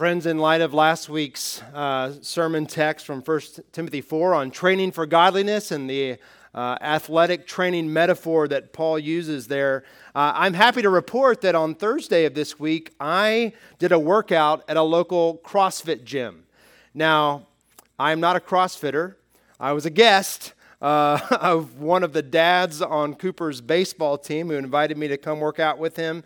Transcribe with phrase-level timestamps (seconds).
[0.00, 4.92] Friends, in light of last week's uh, sermon text from 1 Timothy 4 on training
[4.92, 6.16] for godliness and the
[6.54, 9.84] uh, athletic training metaphor that Paul uses there,
[10.14, 14.64] uh, I'm happy to report that on Thursday of this week, I did a workout
[14.68, 16.44] at a local CrossFit gym.
[16.94, 17.46] Now,
[17.98, 19.16] I'm not a CrossFitter,
[19.60, 20.54] I was a guest.
[20.80, 25.40] Uh, of one of the dads on Cooper's baseball team who invited me to come
[25.40, 26.24] work out with him.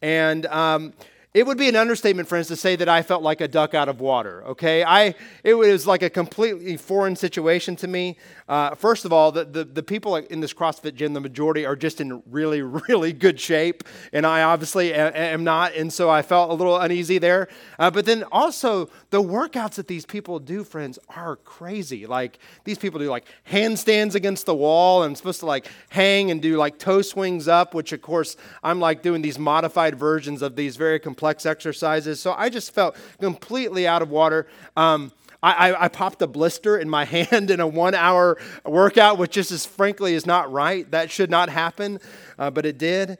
[0.00, 0.92] And um,
[1.36, 3.90] it would be an understatement, friends, to say that I felt like a duck out
[3.90, 4.82] of water, okay?
[4.82, 8.16] I, it was like a completely foreign situation to me.
[8.48, 11.76] Uh, first of all, the, the, the, people in this CrossFit gym, the majority are
[11.76, 13.84] just in really, really good shape,
[14.14, 17.48] and I obviously am not, and so I felt a little uneasy there.
[17.78, 22.06] Uh, but then also, the workouts that these people do, friends, are crazy.
[22.06, 26.30] Like, these people do like handstands against the wall, and I'm supposed to like hang
[26.30, 30.40] and do like toe swings up, which of course, I'm like doing these modified versions
[30.40, 32.20] of these very complex complex exercises.
[32.20, 34.46] So I just felt completely out of water.
[34.76, 35.10] Um,
[35.42, 39.50] I, I, popped a blister in my hand in a one hour workout, which just
[39.50, 40.88] as frankly is not right.
[40.90, 41.98] That should not happen,
[42.38, 43.18] uh, but it did.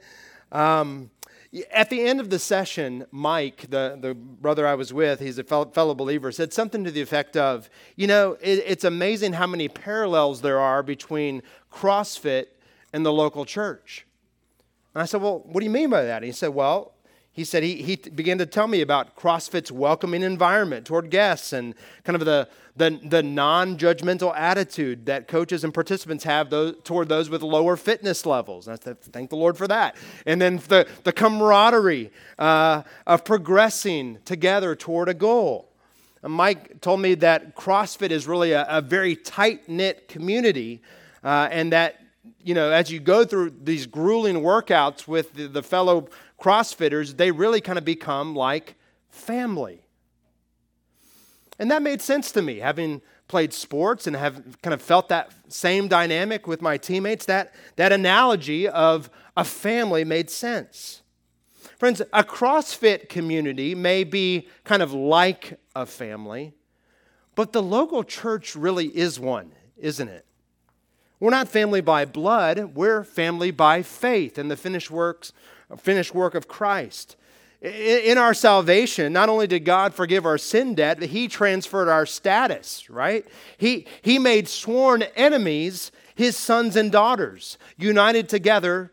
[0.53, 1.09] Um,
[1.71, 5.43] at the end of the session, Mike, the, the brother I was with, he's a
[5.43, 9.47] fellow, fellow believer, said something to the effect of, You know, it, it's amazing how
[9.47, 12.45] many parallels there are between CrossFit
[12.93, 14.05] and the local church.
[14.93, 16.17] And I said, Well, what do you mean by that?
[16.17, 16.93] And he said, Well,
[17.37, 21.75] he said he, he began to tell me about CrossFit's welcoming environment toward guests and
[22.03, 27.09] kind of the, the, the non judgmental attitude that coaches and participants have those, toward
[27.09, 28.67] those with lower fitness levels.
[28.67, 29.95] I said, thank the Lord for that.
[30.25, 35.69] And then the, the camaraderie uh, of progressing together toward a goal.
[36.23, 40.81] And Mike told me that CrossFit is really a, a very tight knit community
[41.23, 42.01] uh, and that
[42.43, 46.07] you know, as you go through these grueling workouts with the, the fellow
[46.39, 48.75] CrossFitters, they really kind of become like
[49.09, 49.81] family.
[51.59, 55.31] And that made sense to me, having played sports and have kind of felt that
[55.49, 57.25] same dynamic with my teammates.
[57.25, 61.01] That, that analogy of a family made sense.
[61.77, 66.53] Friends, a CrossFit community may be kind of like a family,
[67.35, 70.25] but the local church really is one, isn't it?
[71.19, 75.33] We're not family by blood, we're family by faith and the finished works
[75.75, 77.17] finished work of Christ.
[77.61, 82.05] In our salvation, not only did God forgive our sin debt, but He transferred our
[82.05, 83.25] status, right?
[83.57, 88.91] He, he made sworn enemies His sons and daughters, united together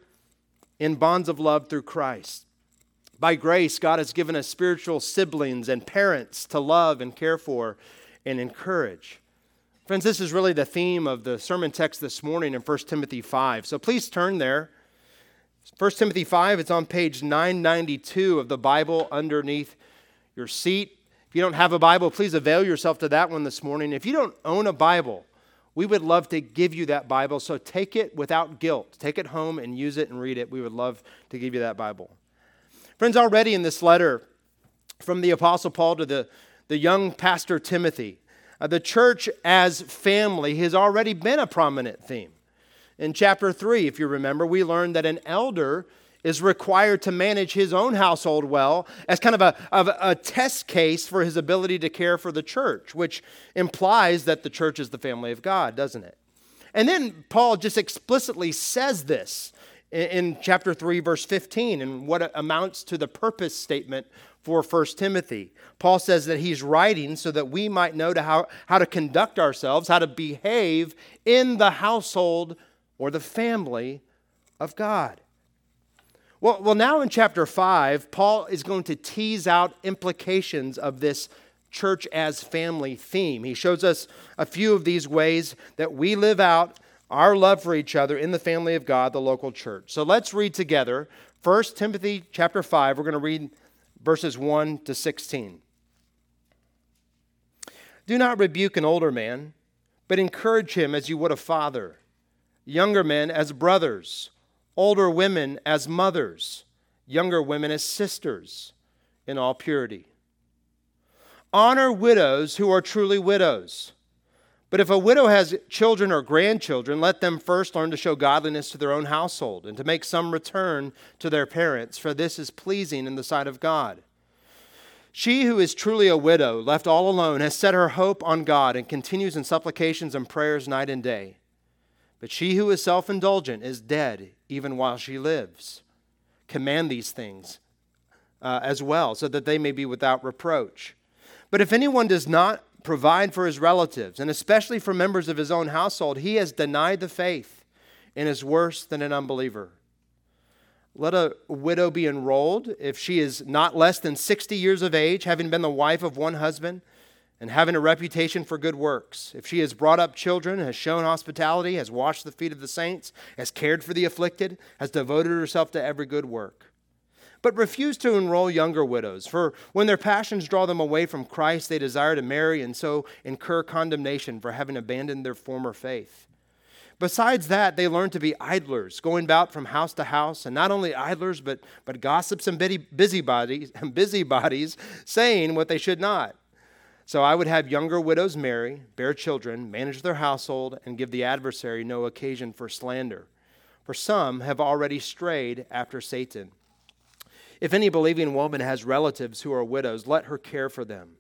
[0.79, 2.47] in bonds of love through Christ.
[3.21, 7.77] By grace, God has given us spiritual siblings and parents to love and care for
[8.27, 9.21] and encourage.
[9.87, 13.21] Friends, this is really the theme of the sermon text this morning in 1 Timothy
[13.21, 13.67] 5.
[13.67, 14.71] So please turn there.
[15.79, 19.77] 1 Timothy 5, it's on page 992 of the Bible underneath
[20.37, 20.99] your seat.
[21.27, 23.93] If you don't have a Bible, please avail yourself to that one this morning.
[23.93, 25.25] If you don't own a Bible,
[25.75, 27.41] we would love to give you that Bible.
[27.41, 28.97] So take it without guilt.
[28.99, 30.51] Take it home and use it and read it.
[30.51, 32.15] We would love to give you that Bible.
[32.99, 34.23] Friends, already in this letter
[35.01, 36.29] from the Apostle Paul to the,
[36.69, 38.19] the young pastor Timothy,
[38.61, 42.34] uh, the church as family has already been a prominent theme.
[42.99, 45.87] In chapter 3, if you remember, we learned that an elder
[46.23, 50.67] is required to manage his own household well as kind of a, of a test
[50.67, 53.23] case for his ability to care for the church, which
[53.55, 56.17] implies that the church is the family of God, doesn't it?
[56.73, 59.53] And then Paul just explicitly says this
[59.93, 64.07] in, in chapter 3, verse 15, and what amounts to the purpose statement
[64.43, 65.53] for 1 Timothy.
[65.79, 69.39] Paul says that he's writing so that we might know to how, how to conduct
[69.39, 70.95] ourselves, how to behave
[71.25, 72.57] in the household
[72.99, 74.03] or the family
[74.61, 75.21] of God.
[76.41, 81.29] Well, well, now in chapter 5, Paul is going to tease out implications of this
[81.71, 83.45] church as family theme.
[83.45, 84.07] He shows us
[84.39, 86.79] a few of these ways that we live out
[87.11, 89.93] our love for each other in the family of God, the local church.
[89.93, 91.09] So let's read together
[91.43, 92.97] 1 Timothy chapter 5.
[92.99, 93.51] We're going to read
[94.03, 95.61] verses 1 to 16.
[98.07, 99.55] Do not rebuke an older man,
[100.09, 101.97] but encourage him as you would a father,
[102.65, 104.31] younger men as brothers,
[104.77, 106.65] older women as mothers,
[107.07, 108.73] younger women as sisters,
[109.27, 110.07] in all purity.
[111.53, 113.93] Honor widows who are truly widows.
[114.71, 118.71] But if a widow has children or grandchildren, let them first learn to show godliness
[118.71, 122.51] to their own household and to make some return to their parents, for this is
[122.51, 124.03] pleasing in the sight of God.
[125.13, 128.75] She who is truly a widow, left all alone, has set her hope on God
[128.75, 131.37] and continues in supplications and prayers night and day.
[132.25, 135.83] But she who is self indulgent is dead even while she lives.
[136.49, 137.59] Command these things
[138.41, 140.97] uh, as well, so that they may be without reproach.
[141.51, 145.51] But if anyone does not provide for his relatives, and especially for members of his
[145.51, 147.63] own household, he has denied the faith
[148.17, 149.73] and is worse than an unbeliever.
[150.95, 155.25] Let a widow be enrolled if she is not less than 60 years of age,
[155.25, 156.81] having been the wife of one husband
[157.41, 159.33] and having a reputation for good works.
[159.35, 162.69] If she has brought up children, has shown hospitality, has washed the feet of the
[162.69, 166.73] saints, has cared for the afflicted, has devoted herself to every good work.
[167.43, 171.69] But refuse to enroll younger widows, for when their passions draw them away from Christ,
[171.69, 176.27] they desire to marry and so incur condemnation for having abandoned their former faith.
[176.99, 180.71] Besides that, they learn to be idlers, going about from house to house, and not
[180.71, 182.59] only idlers, but, but gossips and
[182.97, 186.37] busybodies, busybodies, saying what they should not.
[187.07, 191.25] So I would have younger widows marry, bear children, manage their household, and give the
[191.25, 193.27] adversary no occasion for slander.
[193.85, 196.53] For some have already strayed after Satan.
[197.61, 201.17] If any believing woman has relatives who are widows, let her care for them.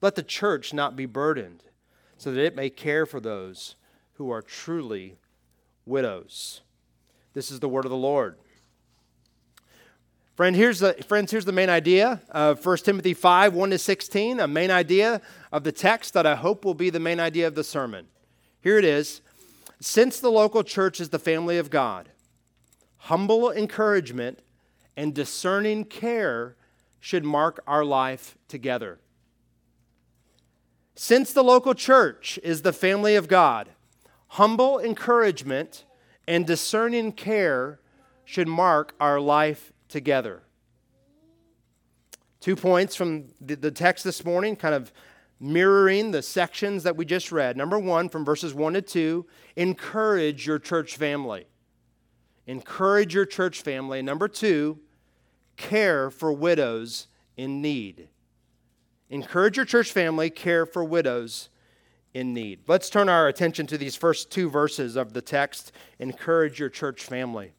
[0.00, 1.62] Let the church not be burdened,
[2.16, 3.76] so that it may care for those
[4.14, 5.18] who are truly
[5.84, 6.62] widows.
[7.34, 8.38] This is the word of the Lord.
[10.36, 14.38] Friend, here's the, friends, here's the main idea of 1 Timothy 5 1 to 16,
[14.38, 17.54] a main idea of the text that I hope will be the main idea of
[17.54, 18.06] the sermon.
[18.60, 19.22] Here it is
[19.80, 22.10] Since the local church is the family of God,
[22.98, 24.40] humble encouragement
[24.94, 26.54] and discerning care
[27.00, 28.98] should mark our life together.
[30.96, 33.70] Since the local church is the family of God,
[34.28, 35.86] humble encouragement
[36.28, 37.80] and discerning care
[38.26, 40.42] should mark our life together.
[42.40, 44.92] Two points from the text this morning, kind of
[45.40, 47.56] mirroring the sections that we just read.
[47.56, 51.46] Number one, from verses 1 to 2, encourage your church family.
[52.46, 54.02] Encourage your church family.
[54.02, 54.78] Number two,
[55.56, 58.08] care for widows in need.
[59.10, 61.48] Encourage your church family, care for widows
[62.14, 62.60] in need.
[62.68, 65.72] Let's turn our attention to these first two verses of the text.
[65.98, 67.52] Encourage your church family.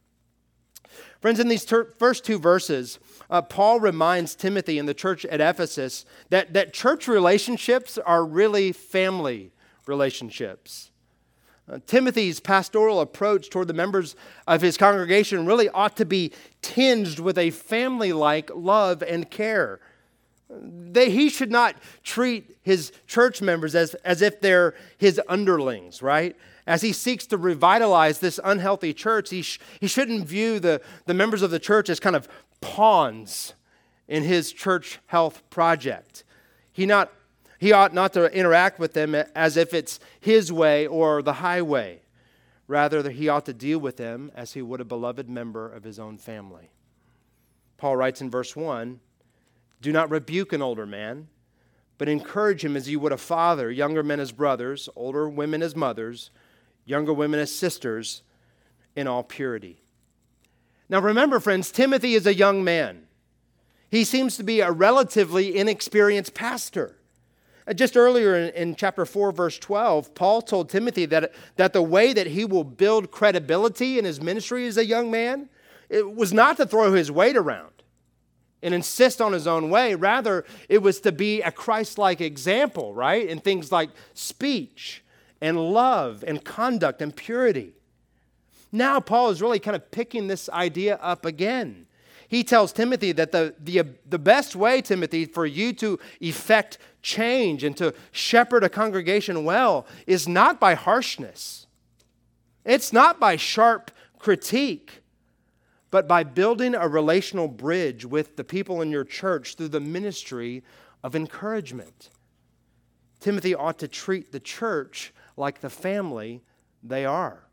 [1.19, 2.99] Friends, in these ter- first two verses,
[3.29, 8.71] uh, Paul reminds Timothy and the church at Ephesus that, that church relationships are really
[8.71, 9.51] family
[9.87, 10.91] relationships.
[11.69, 14.15] Uh, Timothy's pastoral approach toward the members
[14.47, 16.31] of his congregation really ought to be
[16.61, 19.79] tinged with a family like love and care.
[20.49, 26.37] They, he should not treat his church members as, as if they're his underlings, right?
[26.67, 31.13] As he seeks to revitalize this unhealthy church, he, sh- he shouldn't view the, the
[31.13, 32.27] members of the church as kind of
[32.59, 33.53] pawns
[34.07, 36.25] in his church health project.
[36.73, 37.11] He, not,
[37.57, 42.01] he ought not to interact with them as if it's his way or the highway.
[42.67, 45.97] Rather, he ought to deal with them as he would a beloved member of his
[45.97, 46.69] own family.
[47.77, 48.99] Paul writes in verse 1
[49.79, 51.27] do not rebuke an older man,
[51.99, 55.75] but encourage him as you would a father, younger men as brothers, older women as
[55.75, 56.31] mothers,
[56.87, 58.23] younger women as sisters,
[58.95, 59.79] in all purity.
[60.89, 63.03] Now remember, friends, Timothy is a young man.
[63.91, 66.97] He seems to be a relatively inexperienced pastor.
[67.67, 71.81] Uh, just earlier in, in, chapter 4, verse 12, Paul told Timothy that, that the
[71.83, 75.49] way that he will build credibility in his ministry as a young man
[75.89, 77.71] it was not to throw his weight around
[78.61, 79.95] and insist on his own way.
[79.95, 83.27] Rather, it was to be a Christ like example, right?
[83.27, 85.03] In things like speech
[85.41, 87.73] and love and conduct and purity.
[88.71, 91.85] Now, Paul is really kind of picking this idea up again.
[92.27, 97.63] He tells Timothy that the, the, the best way, Timothy, for you to effect change
[97.63, 101.67] and to shepherd a congregation well is not by harshness,
[102.65, 105.01] it's not by sharp critique
[105.89, 110.63] but by building a relational bridge with the people in your church through the ministry
[111.03, 112.09] of encouragement.
[113.19, 116.41] Timothy ought to treat the church like the family
[116.83, 117.43] they are.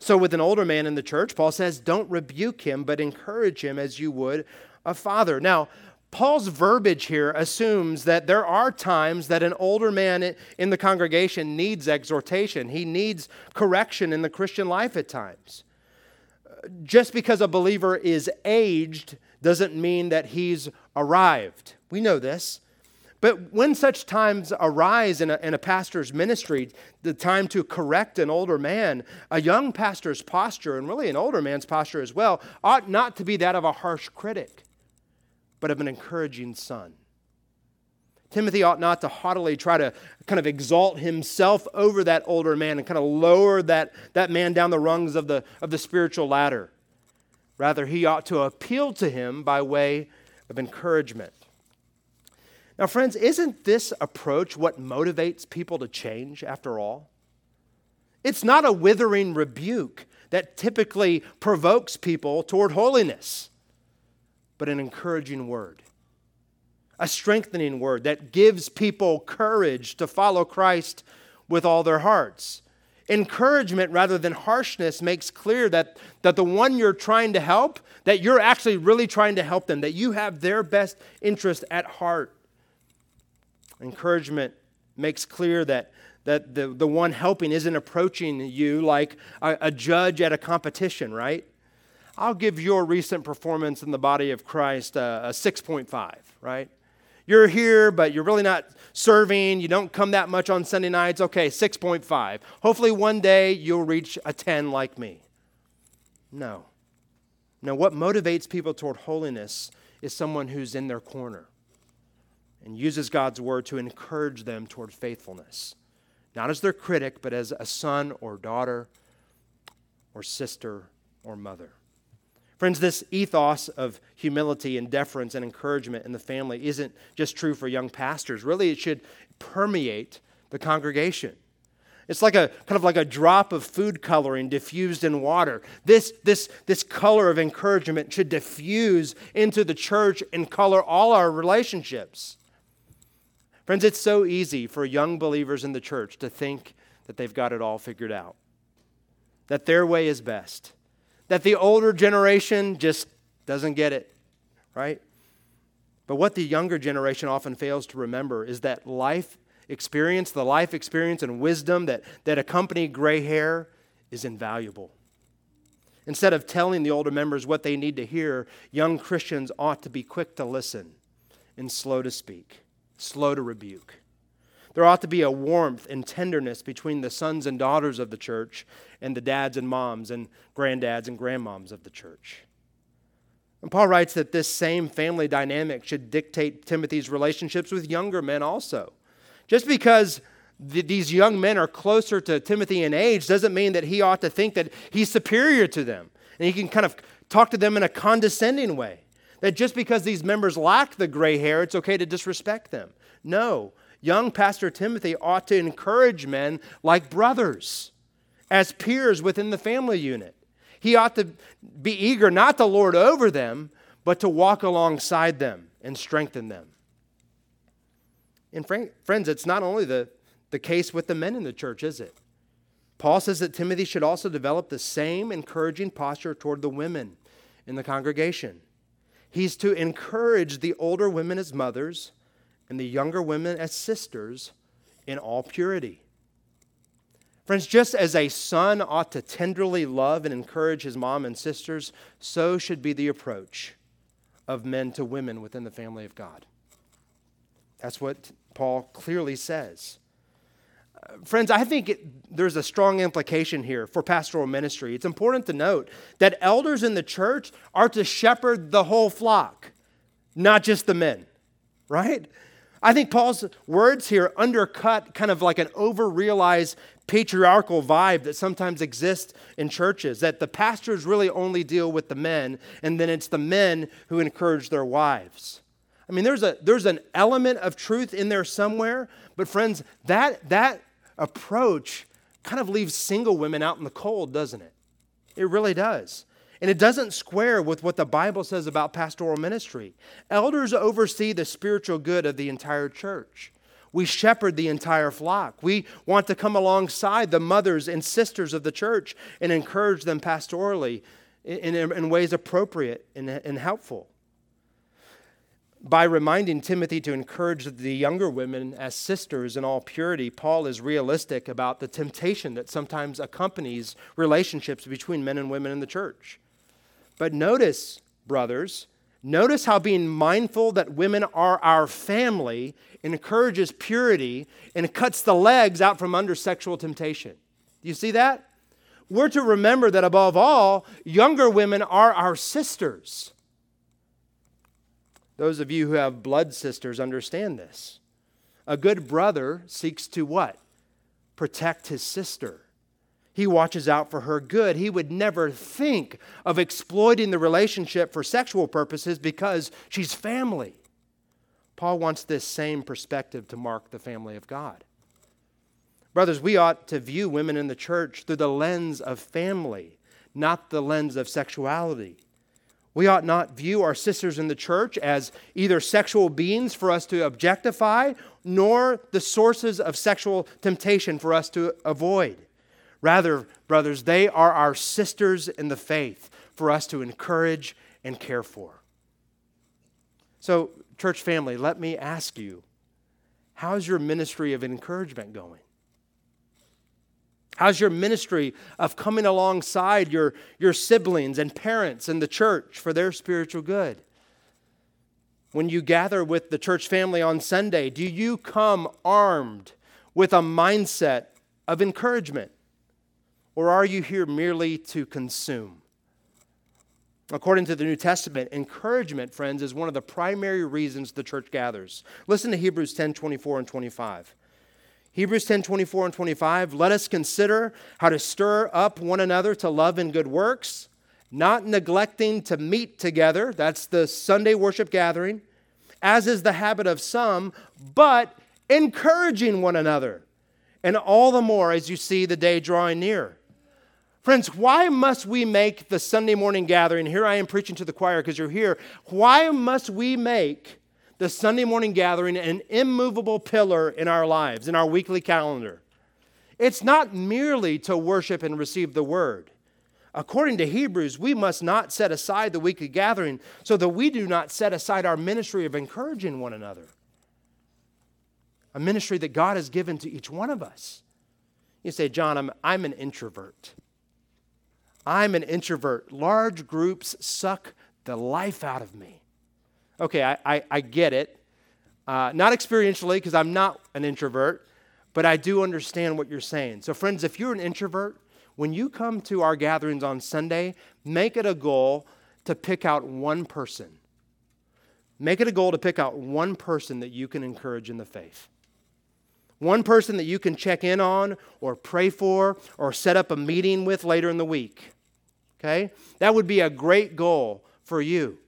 [0.00, 3.64] So, with an older man in the church, Paul says, don't rebuke him, but encourage
[3.64, 4.44] him as you would
[4.84, 5.40] a father.
[5.40, 5.68] Now,
[6.10, 11.56] Paul's verbiage here assumes that there are times that an older man in the congregation
[11.56, 12.68] needs exhortation.
[12.68, 15.64] He needs correction in the Christian life at times
[16.46, 21.74] uh, just because a believer is aged doesn't mean that he's arrived.
[21.90, 22.60] We know this.
[23.24, 26.68] But when such times arise in a, in a, pastor's ministry,
[27.00, 31.40] the time to correct an older man, a young pastor's posture, and really an older
[31.40, 34.64] man's posture as well, ought not to be that of a harsh critic,
[35.58, 36.92] but of an encouraging son.
[38.28, 39.94] Timothy ought not to haughtily try to
[40.26, 44.52] kind of exalt himself over that older man and kind of lower that, that man
[44.52, 46.74] down the rungs of the, of the spiritual ladder.
[47.56, 50.10] Rather, he ought to appeal to him by way
[50.50, 51.32] of encouragement.
[52.78, 57.10] Now, friends, isn't this approach what motivates people to change after all?
[58.24, 63.50] It's not a withering rebuke that typically provokes people toward holiness,
[64.58, 65.82] but an encouraging word,
[66.98, 71.04] a strengthening word that gives people courage to follow Christ
[71.48, 72.62] with all their hearts.
[73.08, 78.20] Encouragement rather than harshness makes clear that, that the one you're trying to help, that
[78.20, 82.34] you're actually really trying to help them, that you have their best interest at heart.
[83.80, 84.54] Encouragement
[84.96, 85.92] makes clear that,
[86.24, 91.12] that the, the one helping isn't approaching you like a, a judge at a competition,
[91.12, 91.44] right?
[92.16, 96.68] I'll give your recent performance in the body of Christ a, a 6.5, right?
[97.26, 99.60] You're here, but you're really not serving.
[99.60, 101.20] You don't come that much on Sunday nights.
[101.20, 102.38] Okay, 6.5.
[102.62, 105.22] Hopefully, one day you'll reach a 10 like me.
[106.30, 106.66] No.
[107.62, 109.70] No, what motivates people toward holiness
[110.02, 111.48] is someone who's in their corner
[112.64, 115.74] and uses God's word to encourage them toward faithfulness.
[116.34, 118.88] Not as their critic, but as a son or daughter
[120.14, 120.84] or sister
[121.22, 121.72] or mother.
[122.58, 127.54] Friends, this ethos of humility and deference and encouragement in the family isn't just true
[127.54, 128.44] for young pastors.
[128.44, 129.00] Really, it should
[129.38, 131.36] permeate the congregation.
[132.06, 135.62] It's like a kind of like a drop of food coloring diffused in water.
[135.84, 141.30] This, this, this color of encouragement should diffuse into the church and color all our
[141.30, 142.36] relationships.
[143.64, 146.74] Friends, it's so easy for young believers in the church to think
[147.06, 148.36] that they've got it all figured out,
[149.46, 150.72] that their way is best,
[151.28, 153.08] that the older generation just
[153.46, 154.14] doesn't get it,
[154.74, 155.00] right?
[156.06, 160.74] But what the younger generation often fails to remember is that life experience, the life
[160.74, 163.68] experience and wisdom that, that accompany gray hair
[164.10, 164.92] is invaluable.
[166.06, 169.88] Instead of telling the older members what they need to hear, young Christians ought to
[169.88, 170.92] be quick to listen
[171.56, 172.63] and slow to speak
[173.04, 174.00] slow to rebuke.
[174.74, 178.16] There ought to be a warmth and tenderness between the sons and daughters of the
[178.16, 178.66] church
[179.00, 182.44] and the dads and moms and granddads and grandmoms of the church.
[183.62, 188.42] And Paul writes that this same family dynamic should dictate Timothy's relationships with younger men
[188.42, 188.92] also.
[189.46, 190.20] Just because
[190.70, 194.20] th- these young men are closer to Timothy in age doesn't mean that he ought
[194.22, 196.10] to think that he's superior to them.
[196.38, 196.96] And he can kind of
[197.28, 199.03] talk to them in a condescending way.
[199.44, 202.94] That just because these members lack the gray hair, it's okay to disrespect them.
[203.22, 203.74] No.
[204.00, 207.92] Young Pastor Timothy ought to encourage men like brothers,
[208.50, 210.34] as peers within the family unit.
[210.80, 211.26] He ought to
[211.82, 213.68] be eager not to lord over them,
[214.02, 216.68] but to walk alongside them and strengthen them.
[218.50, 220.08] And friends, it's not only the,
[220.52, 222.16] the case with the men in the church, is it?
[222.96, 227.18] Paul says that Timothy should also develop the same encouraging posture toward the women
[227.66, 228.62] in the congregation.
[229.34, 232.12] He's to encourage the older women as mothers
[232.68, 234.52] and the younger women as sisters
[235.08, 236.02] in all purity.
[237.44, 241.92] Friends, just as a son ought to tenderly love and encourage his mom and sisters,
[242.20, 243.74] so should be the approach
[244.46, 246.46] of men to women within the family of God.
[247.80, 249.98] That's what Paul clearly says.
[251.24, 254.94] Friends, I think it, there's a strong implication here for pastoral ministry.
[254.94, 259.72] It's important to note that elders in the church are to shepherd the whole flock,
[260.34, 261.26] not just the men,
[261.88, 262.26] right?
[262.82, 268.82] I think Paul's words here undercut kind of like an over-realized patriarchal vibe that sometimes
[268.82, 273.28] exists in churches that the pastors really only deal with the men and then it's
[273.28, 275.62] the men who encourage their wives.
[276.08, 280.46] I mean there's a there's an element of truth in there somewhere, but friends, that
[280.50, 280.82] that
[281.18, 282.06] approach
[282.42, 284.72] kind of leaves single women out in the cold, doesn't it?
[285.36, 286.26] It really does.
[286.60, 289.94] And it doesn't square with what the Bible says about pastoral ministry.
[290.30, 293.52] Elders oversee the spiritual good of the entire church.
[293.92, 295.62] We shepherd the entire flock.
[295.62, 300.20] We want to come alongside the mothers and sisters of the church and encourage them
[300.20, 301.02] pastorally
[301.44, 304.08] in, in, in ways appropriate and, and helpful
[305.86, 310.80] by reminding Timothy to encourage the younger women as sisters in all purity, Paul is
[310.80, 316.40] realistic about the temptation that sometimes accompanies relationships between men and women in the church.
[317.18, 318.86] But notice, brothers,
[319.22, 325.82] notice how being mindful that women are our family encourages purity and cuts the legs
[325.82, 327.32] out from under sexual temptation.
[327.82, 328.48] Do you see that?
[329.10, 333.33] We're to remember that above all, younger women are our sisters.
[335.36, 337.98] Those of you who have blood sisters understand this.
[338.66, 340.58] A good brother seeks to what?
[341.36, 342.62] Protect his sister.
[343.32, 344.76] He watches out for her good.
[344.76, 350.74] He would never think of exploiting the relationship for sexual purposes because she's family.
[351.74, 354.84] Paul wants this same perspective to mark the family of God.
[356.12, 359.98] Brothers, we ought to view women in the church through the lens of family,
[360.32, 362.16] not the lens of sexuality.
[362.94, 367.06] We ought not view our sisters in the church as either sexual beings for us
[367.06, 372.38] to objectify, nor the sources of sexual temptation for us to avoid.
[373.02, 378.44] Rather, brothers, they are our sisters in the faith for us to encourage and care
[378.44, 378.82] for.
[380.38, 382.62] So, church family, let me ask you
[383.54, 385.60] how's your ministry of encouragement going?
[387.56, 392.92] How's your ministry of coming alongside your, your siblings and parents and the church for
[392.92, 394.02] their spiritual good?
[395.52, 399.72] When you gather with the church family on Sunday, do you come armed
[400.12, 401.26] with a mindset
[401.68, 402.50] of encouragement?
[403.54, 405.82] Or are you here merely to consume?
[407.30, 411.50] According to the New Testament, encouragement, friends, is one of the primary reasons the church
[411.50, 412.04] gathers.
[412.26, 414.34] Listen to Hebrews 10 24 and 25.
[415.14, 416.74] Hebrews 10 24 and 25.
[416.74, 420.88] Let us consider how to stir up one another to love and good works,
[421.30, 423.52] not neglecting to meet together.
[423.52, 425.40] That's the Sunday worship gathering,
[426.02, 427.52] as is the habit of some,
[427.94, 428.36] but
[428.68, 430.22] encouraging one another.
[430.82, 433.36] And all the more as you see the day drawing near.
[434.22, 437.06] Friends, why must we make the Sunday morning gathering?
[437.06, 438.78] Here I am preaching to the choir because you're here.
[439.04, 440.80] Why must we make
[441.18, 445.80] the Sunday morning gathering an immovable pillar in our lives, in our weekly calendar.
[446.58, 449.50] It's not merely to worship and receive the word.
[450.14, 454.26] According to Hebrews, we must not set aside the weekly gathering so that we do
[454.26, 456.86] not set aside our ministry of encouraging one another.
[458.74, 461.02] A ministry that God has given to each one of us.
[461.82, 463.74] You say, Jon, I'm, I'm an introvert.
[465.04, 466.12] I'm an introvert.
[466.12, 469.23] Large groups suck the life out of me.
[470.00, 471.38] Okay, I, I, I get it.
[472.06, 474.68] Uh, not experientially, because I'm not an introvert,
[475.14, 476.82] but I do understand what you're saying.
[476.82, 478.16] So, friends, if you're an introvert,
[478.56, 482.06] when you come to our gatherings on Sunday, make it a goal
[482.44, 483.98] to pick out one person.
[485.18, 488.04] Make it a goal to pick out one person that you can encourage in the
[488.04, 488.48] faith.
[489.60, 493.36] One person that you can check in on or pray for or set up a
[493.36, 494.92] meeting with later in the week.
[495.58, 495.90] Okay?
[496.18, 498.38] That would be a great goal for you.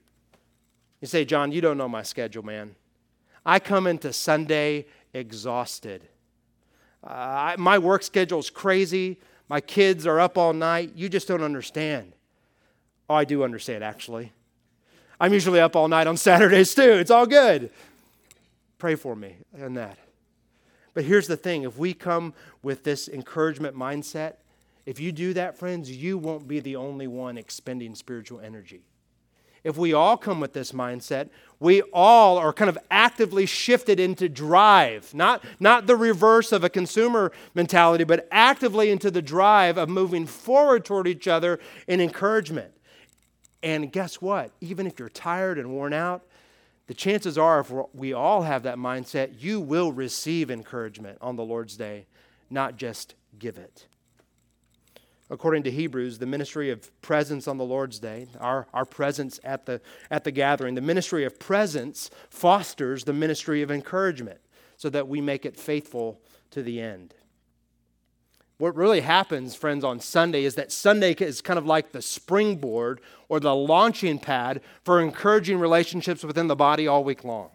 [1.00, 2.74] You say, Jon, you don't know my schedule, man.
[3.44, 6.02] I come into Sunday exhausted.
[7.04, 9.20] Uh, I, my work schedule is crazy.
[9.48, 10.92] My kids are up all night.
[10.96, 12.12] You just don't understand.
[13.08, 14.32] Oh, I do understand, actually.
[15.20, 16.92] I'm usually up all night on Saturdays, too.
[16.92, 17.70] It's all good.
[18.78, 19.98] Pray for me in that.
[20.92, 24.36] But here's the thing if we come with this encouragement mindset,
[24.86, 28.82] if you do that, friends, you won't be the only one expending spiritual energy
[29.66, 34.28] if we all come with this mindset, we all are kind of actively shifted into
[34.28, 39.88] drive, not, not the reverse of a consumer mentality, but actively into the drive of
[39.88, 42.72] moving forward toward each other in encouragement.
[43.60, 44.52] And guess what?
[44.60, 46.22] Even if you're tired and worn out,
[46.86, 51.44] the chances are, if we all have that mindset, you will receive encouragement on the
[51.44, 52.06] Lord's day,
[52.50, 53.88] not just give it
[55.30, 59.66] according to Hebrews, the ministry of presence on the Lord's Day, our, our presence at
[59.66, 64.40] the, at the gathering, the ministry of presence fosters the ministry of encouragement
[64.76, 67.14] so that we make it faithful to the end.
[68.58, 73.02] What really happens, friends, on Sunday is that Sunday is kind of like the springboard
[73.28, 77.50] or the launching pad for encouraging relationships within the body all week long.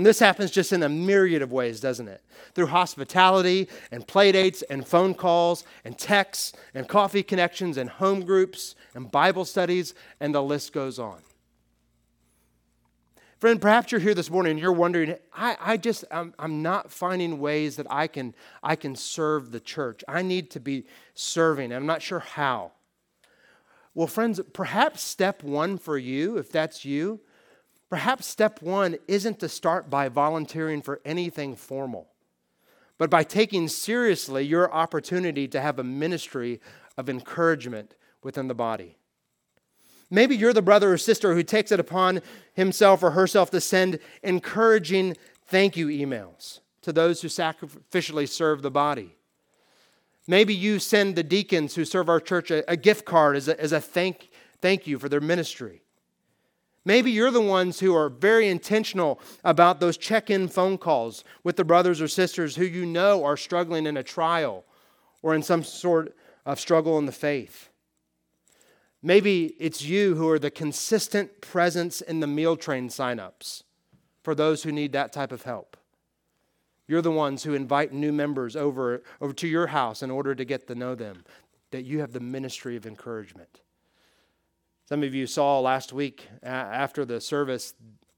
[0.00, 2.22] And this happens just in a myriad of ways, doesn't it?
[2.54, 8.76] Through hospitality and playdates and phone calls and texts and coffee connections and home groups
[8.94, 11.18] and Bible studies, and the list goes on.
[13.40, 16.90] Friend, perhaps you're here this morning and you're wondering, I, I just, I'm, I'm not
[16.90, 20.02] finding ways that I can, I can serve the church.
[20.08, 22.72] I need to be serving, I'm not sure how.
[23.92, 27.20] Well, friends, perhaps step one for you, if that's you,
[27.90, 32.08] Perhaps step one isn't to start by volunteering for anything formal,
[32.98, 36.60] but by taking seriously your opportunity to have a ministry
[36.96, 38.96] of encouragement within the body.
[40.08, 42.22] Maybe you're the brother or sister who takes it upon
[42.54, 48.70] himself or herself to send encouraging thank you emails to those who sacrificially serve the
[48.70, 49.16] body.
[50.28, 53.60] Maybe you send the deacons who serve our church a, a gift card as a,
[53.60, 55.82] as a thank, thank you for their ministry.
[56.84, 61.56] Maybe you're the ones who are very intentional about those check in phone calls with
[61.56, 64.64] the brothers or sisters who you know are struggling in a trial
[65.22, 66.16] or in some sort
[66.46, 67.68] of struggle in the faith.
[69.02, 73.62] Maybe it's you who are the consistent presence in the meal train signups
[74.22, 75.76] for those who need that type of help.
[76.86, 80.44] You're the ones who invite new members over, over to your house in order to
[80.44, 81.24] get to know them,
[81.70, 83.60] that you have the ministry of encouragement.
[84.90, 87.74] Some of you saw last week after the service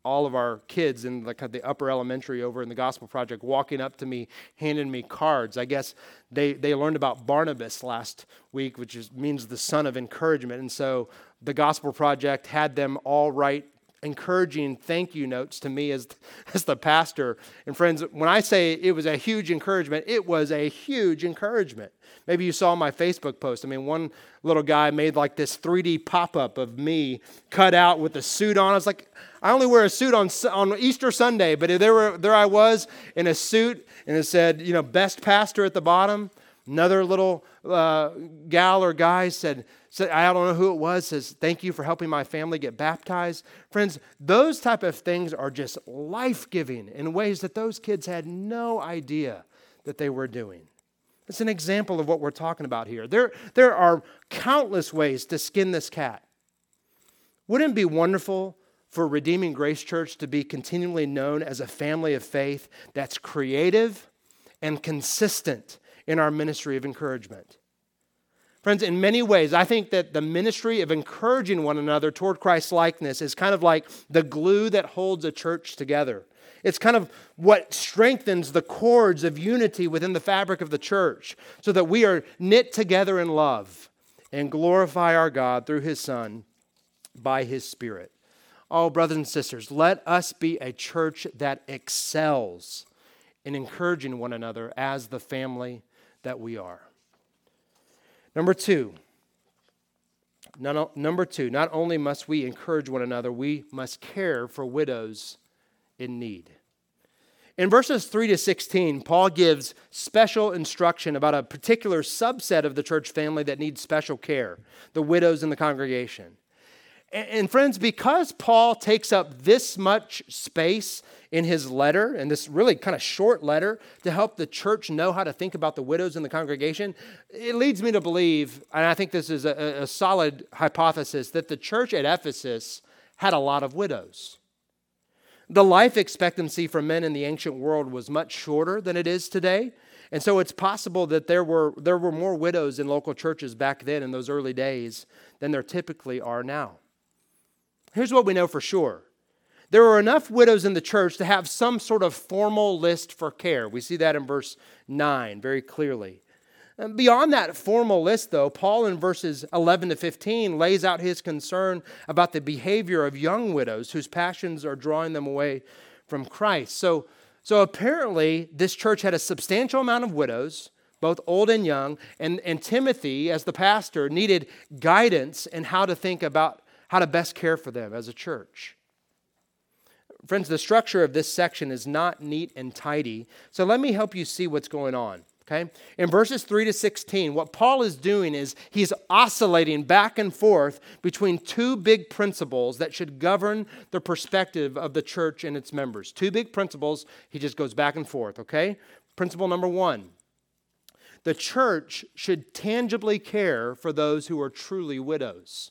[0.07, 3.79] all of our kids in the, the upper elementary over in the Gospel Project walking
[3.79, 5.59] up to me, handing me cards.
[5.59, 5.95] I guess
[6.31, 10.61] they, they learned about Barnabas last week, which is, means the son of encouragement.
[10.61, 11.11] And so
[11.43, 13.67] the Gospel Project had them all write
[14.03, 16.09] encouraging thank you notes to me as,
[16.55, 17.37] as the pastor.
[17.67, 21.93] And friends, when I say it was a huge encouragement, it was a huge encouragement.
[22.27, 23.65] Maybe you saw my Facebook post.
[23.65, 24.11] I mean, one
[24.43, 28.57] little guy made like this 3D pop up of me cut out with a suit
[28.57, 28.73] on.
[28.73, 29.09] I was like,
[29.43, 32.87] I only wear a suit on, on Easter Sunday, but there, were, there I was
[33.17, 36.31] in a suit, and it said, you know, best pastor at the bottom.
[36.67, 38.11] Another little uh,
[38.49, 39.65] gal or guy said,
[40.01, 43.45] I don't know who it was, says, thank you for helping my family get baptized.
[43.71, 48.81] Friends, those type of things are just life-giving in ways that those kids had no
[48.81, 49.45] idea
[49.85, 50.69] that they were doing.
[51.29, 53.07] It's an example of what we're talking about here.
[53.07, 56.23] There, there are countless ways to skin this cat.
[57.47, 58.57] Wouldn't it be wonderful
[58.89, 64.11] for Redeeming Grace Church to be continually known as a family of faith that's creative
[64.61, 67.57] and consistent in our ministry of encouragement.
[68.63, 72.71] Friends, in many ways, I think that the ministry of encouraging one another toward Christ's
[72.71, 76.25] likeness is kind of like the glue that holds a church together.
[76.63, 81.37] It's kind of what strengthens the cords of unity within the fabric of the church
[81.61, 83.91] so that we are knit together in love
[84.31, 86.45] and glorify our God through his Son
[87.21, 88.13] by his Spirit.
[88.71, 92.87] Oh, brothers and sisters, let us be a church that excels
[93.45, 95.83] in encouraging one another as the family
[96.23, 96.92] that we are.
[98.35, 98.95] Number two,
[100.59, 105.39] number two, not only must we encourage one another, we must care for widows
[105.99, 106.51] in need.
[107.59, 112.83] In verses 3 to 16, Paul gives special instruction about a particular subset of the
[112.83, 114.59] church family that needs special care
[114.95, 116.39] the widows in the congregation.
[117.13, 122.75] And friends, because Paul takes up this much space in his letter, and this really
[122.75, 126.17] kind of short letter to help the church know how to think about the widows
[126.17, 126.95] in the congregation,
[127.29, 131.49] it leads me to believe, and I think this is a, a solid hypothesis, that
[131.49, 132.81] the church at Ephesus
[133.17, 134.39] had a lot of widows.
[135.51, 139.29] The life expectancy for men in the ancient world was much shorter than it is
[139.29, 139.73] today.
[140.11, 143.85] And so it's possible that there were, there were more widows in local churches back
[143.85, 145.05] then in those early days
[145.41, 146.79] than there typically are now.
[147.93, 149.05] Here's what we know for sure
[149.71, 153.31] there were enough widows in the church to have some sort of formal list for
[153.31, 153.67] care.
[153.67, 156.21] We see that in verse 9 very clearly.
[156.95, 161.83] Beyond that formal list, though, Paul in verses 11 to 15 lays out his concern
[162.07, 165.63] about the behavior of young widows whose passions are drawing them away
[166.07, 166.77] from Christ.
[166.77, 167.07] So,
[167.43, 172.41] so apparently, this church had a substantial amount of widows, both old and young, and,
[172.41, 174.49] and Timothy, as the pastor, needed
[174.81, 178.77] guidance in how to think about how to best care for them as a church.
[180.27, 184.15] Friends, the structure of this section is not neat and tidy, so let me help
[184.15, 185.23] you see what's going on.
[185.45, 185.71] Okay?
[185.97, 190.81] In verses 3 to 16, what Paul is doing is he's oscillating back and forth
[191.01, 196.13] between two big principles that should govern the perspective of the church and its members.
[196.13, 198.77] Two big principles, he just goes back and forth, okay?
[199.17, 200.11] Principle number one
[201.25, 205.71] the church should tangibly care for those who are truly widows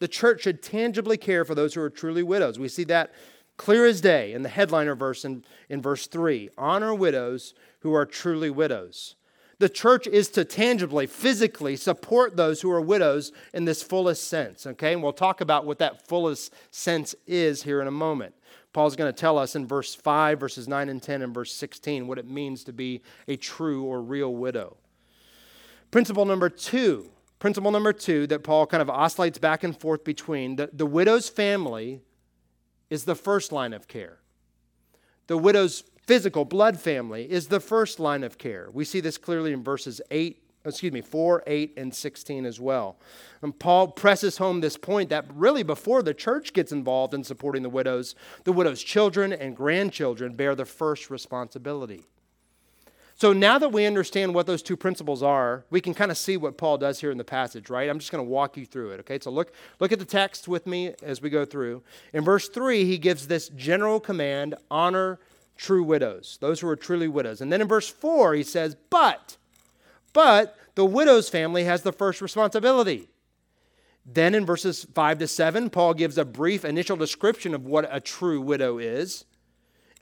[0.00, 2.58] the church should tangibly care for those who are truly widows.
[2.58, 3.12] We see that
[3.56, 8.06] clear as day in the headliner verse in, in verse 3 honor widows who are
[8.06, 9.16] truly widows.
[9.60, 14.66] The church is to tangibly, physically support those who are widows in this fullest sense.
[14.66, 18.34] Okay, and we'll talk about what that fullest sense is here in a moment.
[18.72, 22.08] Paul's going to tell us in verse 5, verses 9 and 10, and verse 16
[22.08, 24.76] what it means to be a true or real widow.
[25.92, 27.08] Principle number two
[27.44, 31.28] principle number two that Paul kind of oscillates back and forth between the, the widow's
[31.28, 32.00] family
[32.88, 34.20] is the first line of care.
[35.26, 38.70] The widow's physical blood family is the first line of care.
[38.72, 42.96] We see this clearly in verses 8, excuse me, 4, 8, and 16 as well.
[43.42, 47.62] And Paul presses home this point that really before the church gets involved in supporting
[47.62, 52.04] the widows, the widow's children and grandchildren bear the first responsibility.
[53.16, 56.36] So now that we understand what those two principles are, we can kind of see
[56.36, 57.88] what Paul does here in the passage, right?
[57.88, 59.20] I'm just going to walk you through it, okay?
[59.20, 61.82] So look, look at the text with me as we go through.
[62.12, 65.20] In verse 3, he gives this general command honor
[65.56, 67.40] true widows, those who are truly widows.
[67.40, 69.36] And then in verse 4, he says, but,
[70.12, 73.08] but the widow's family has the first responsibility.
[74.04, 78.00] Then in verses 5 to 7, Paul gives a brief initial description of what a
[78.00, 79.24] true widow is.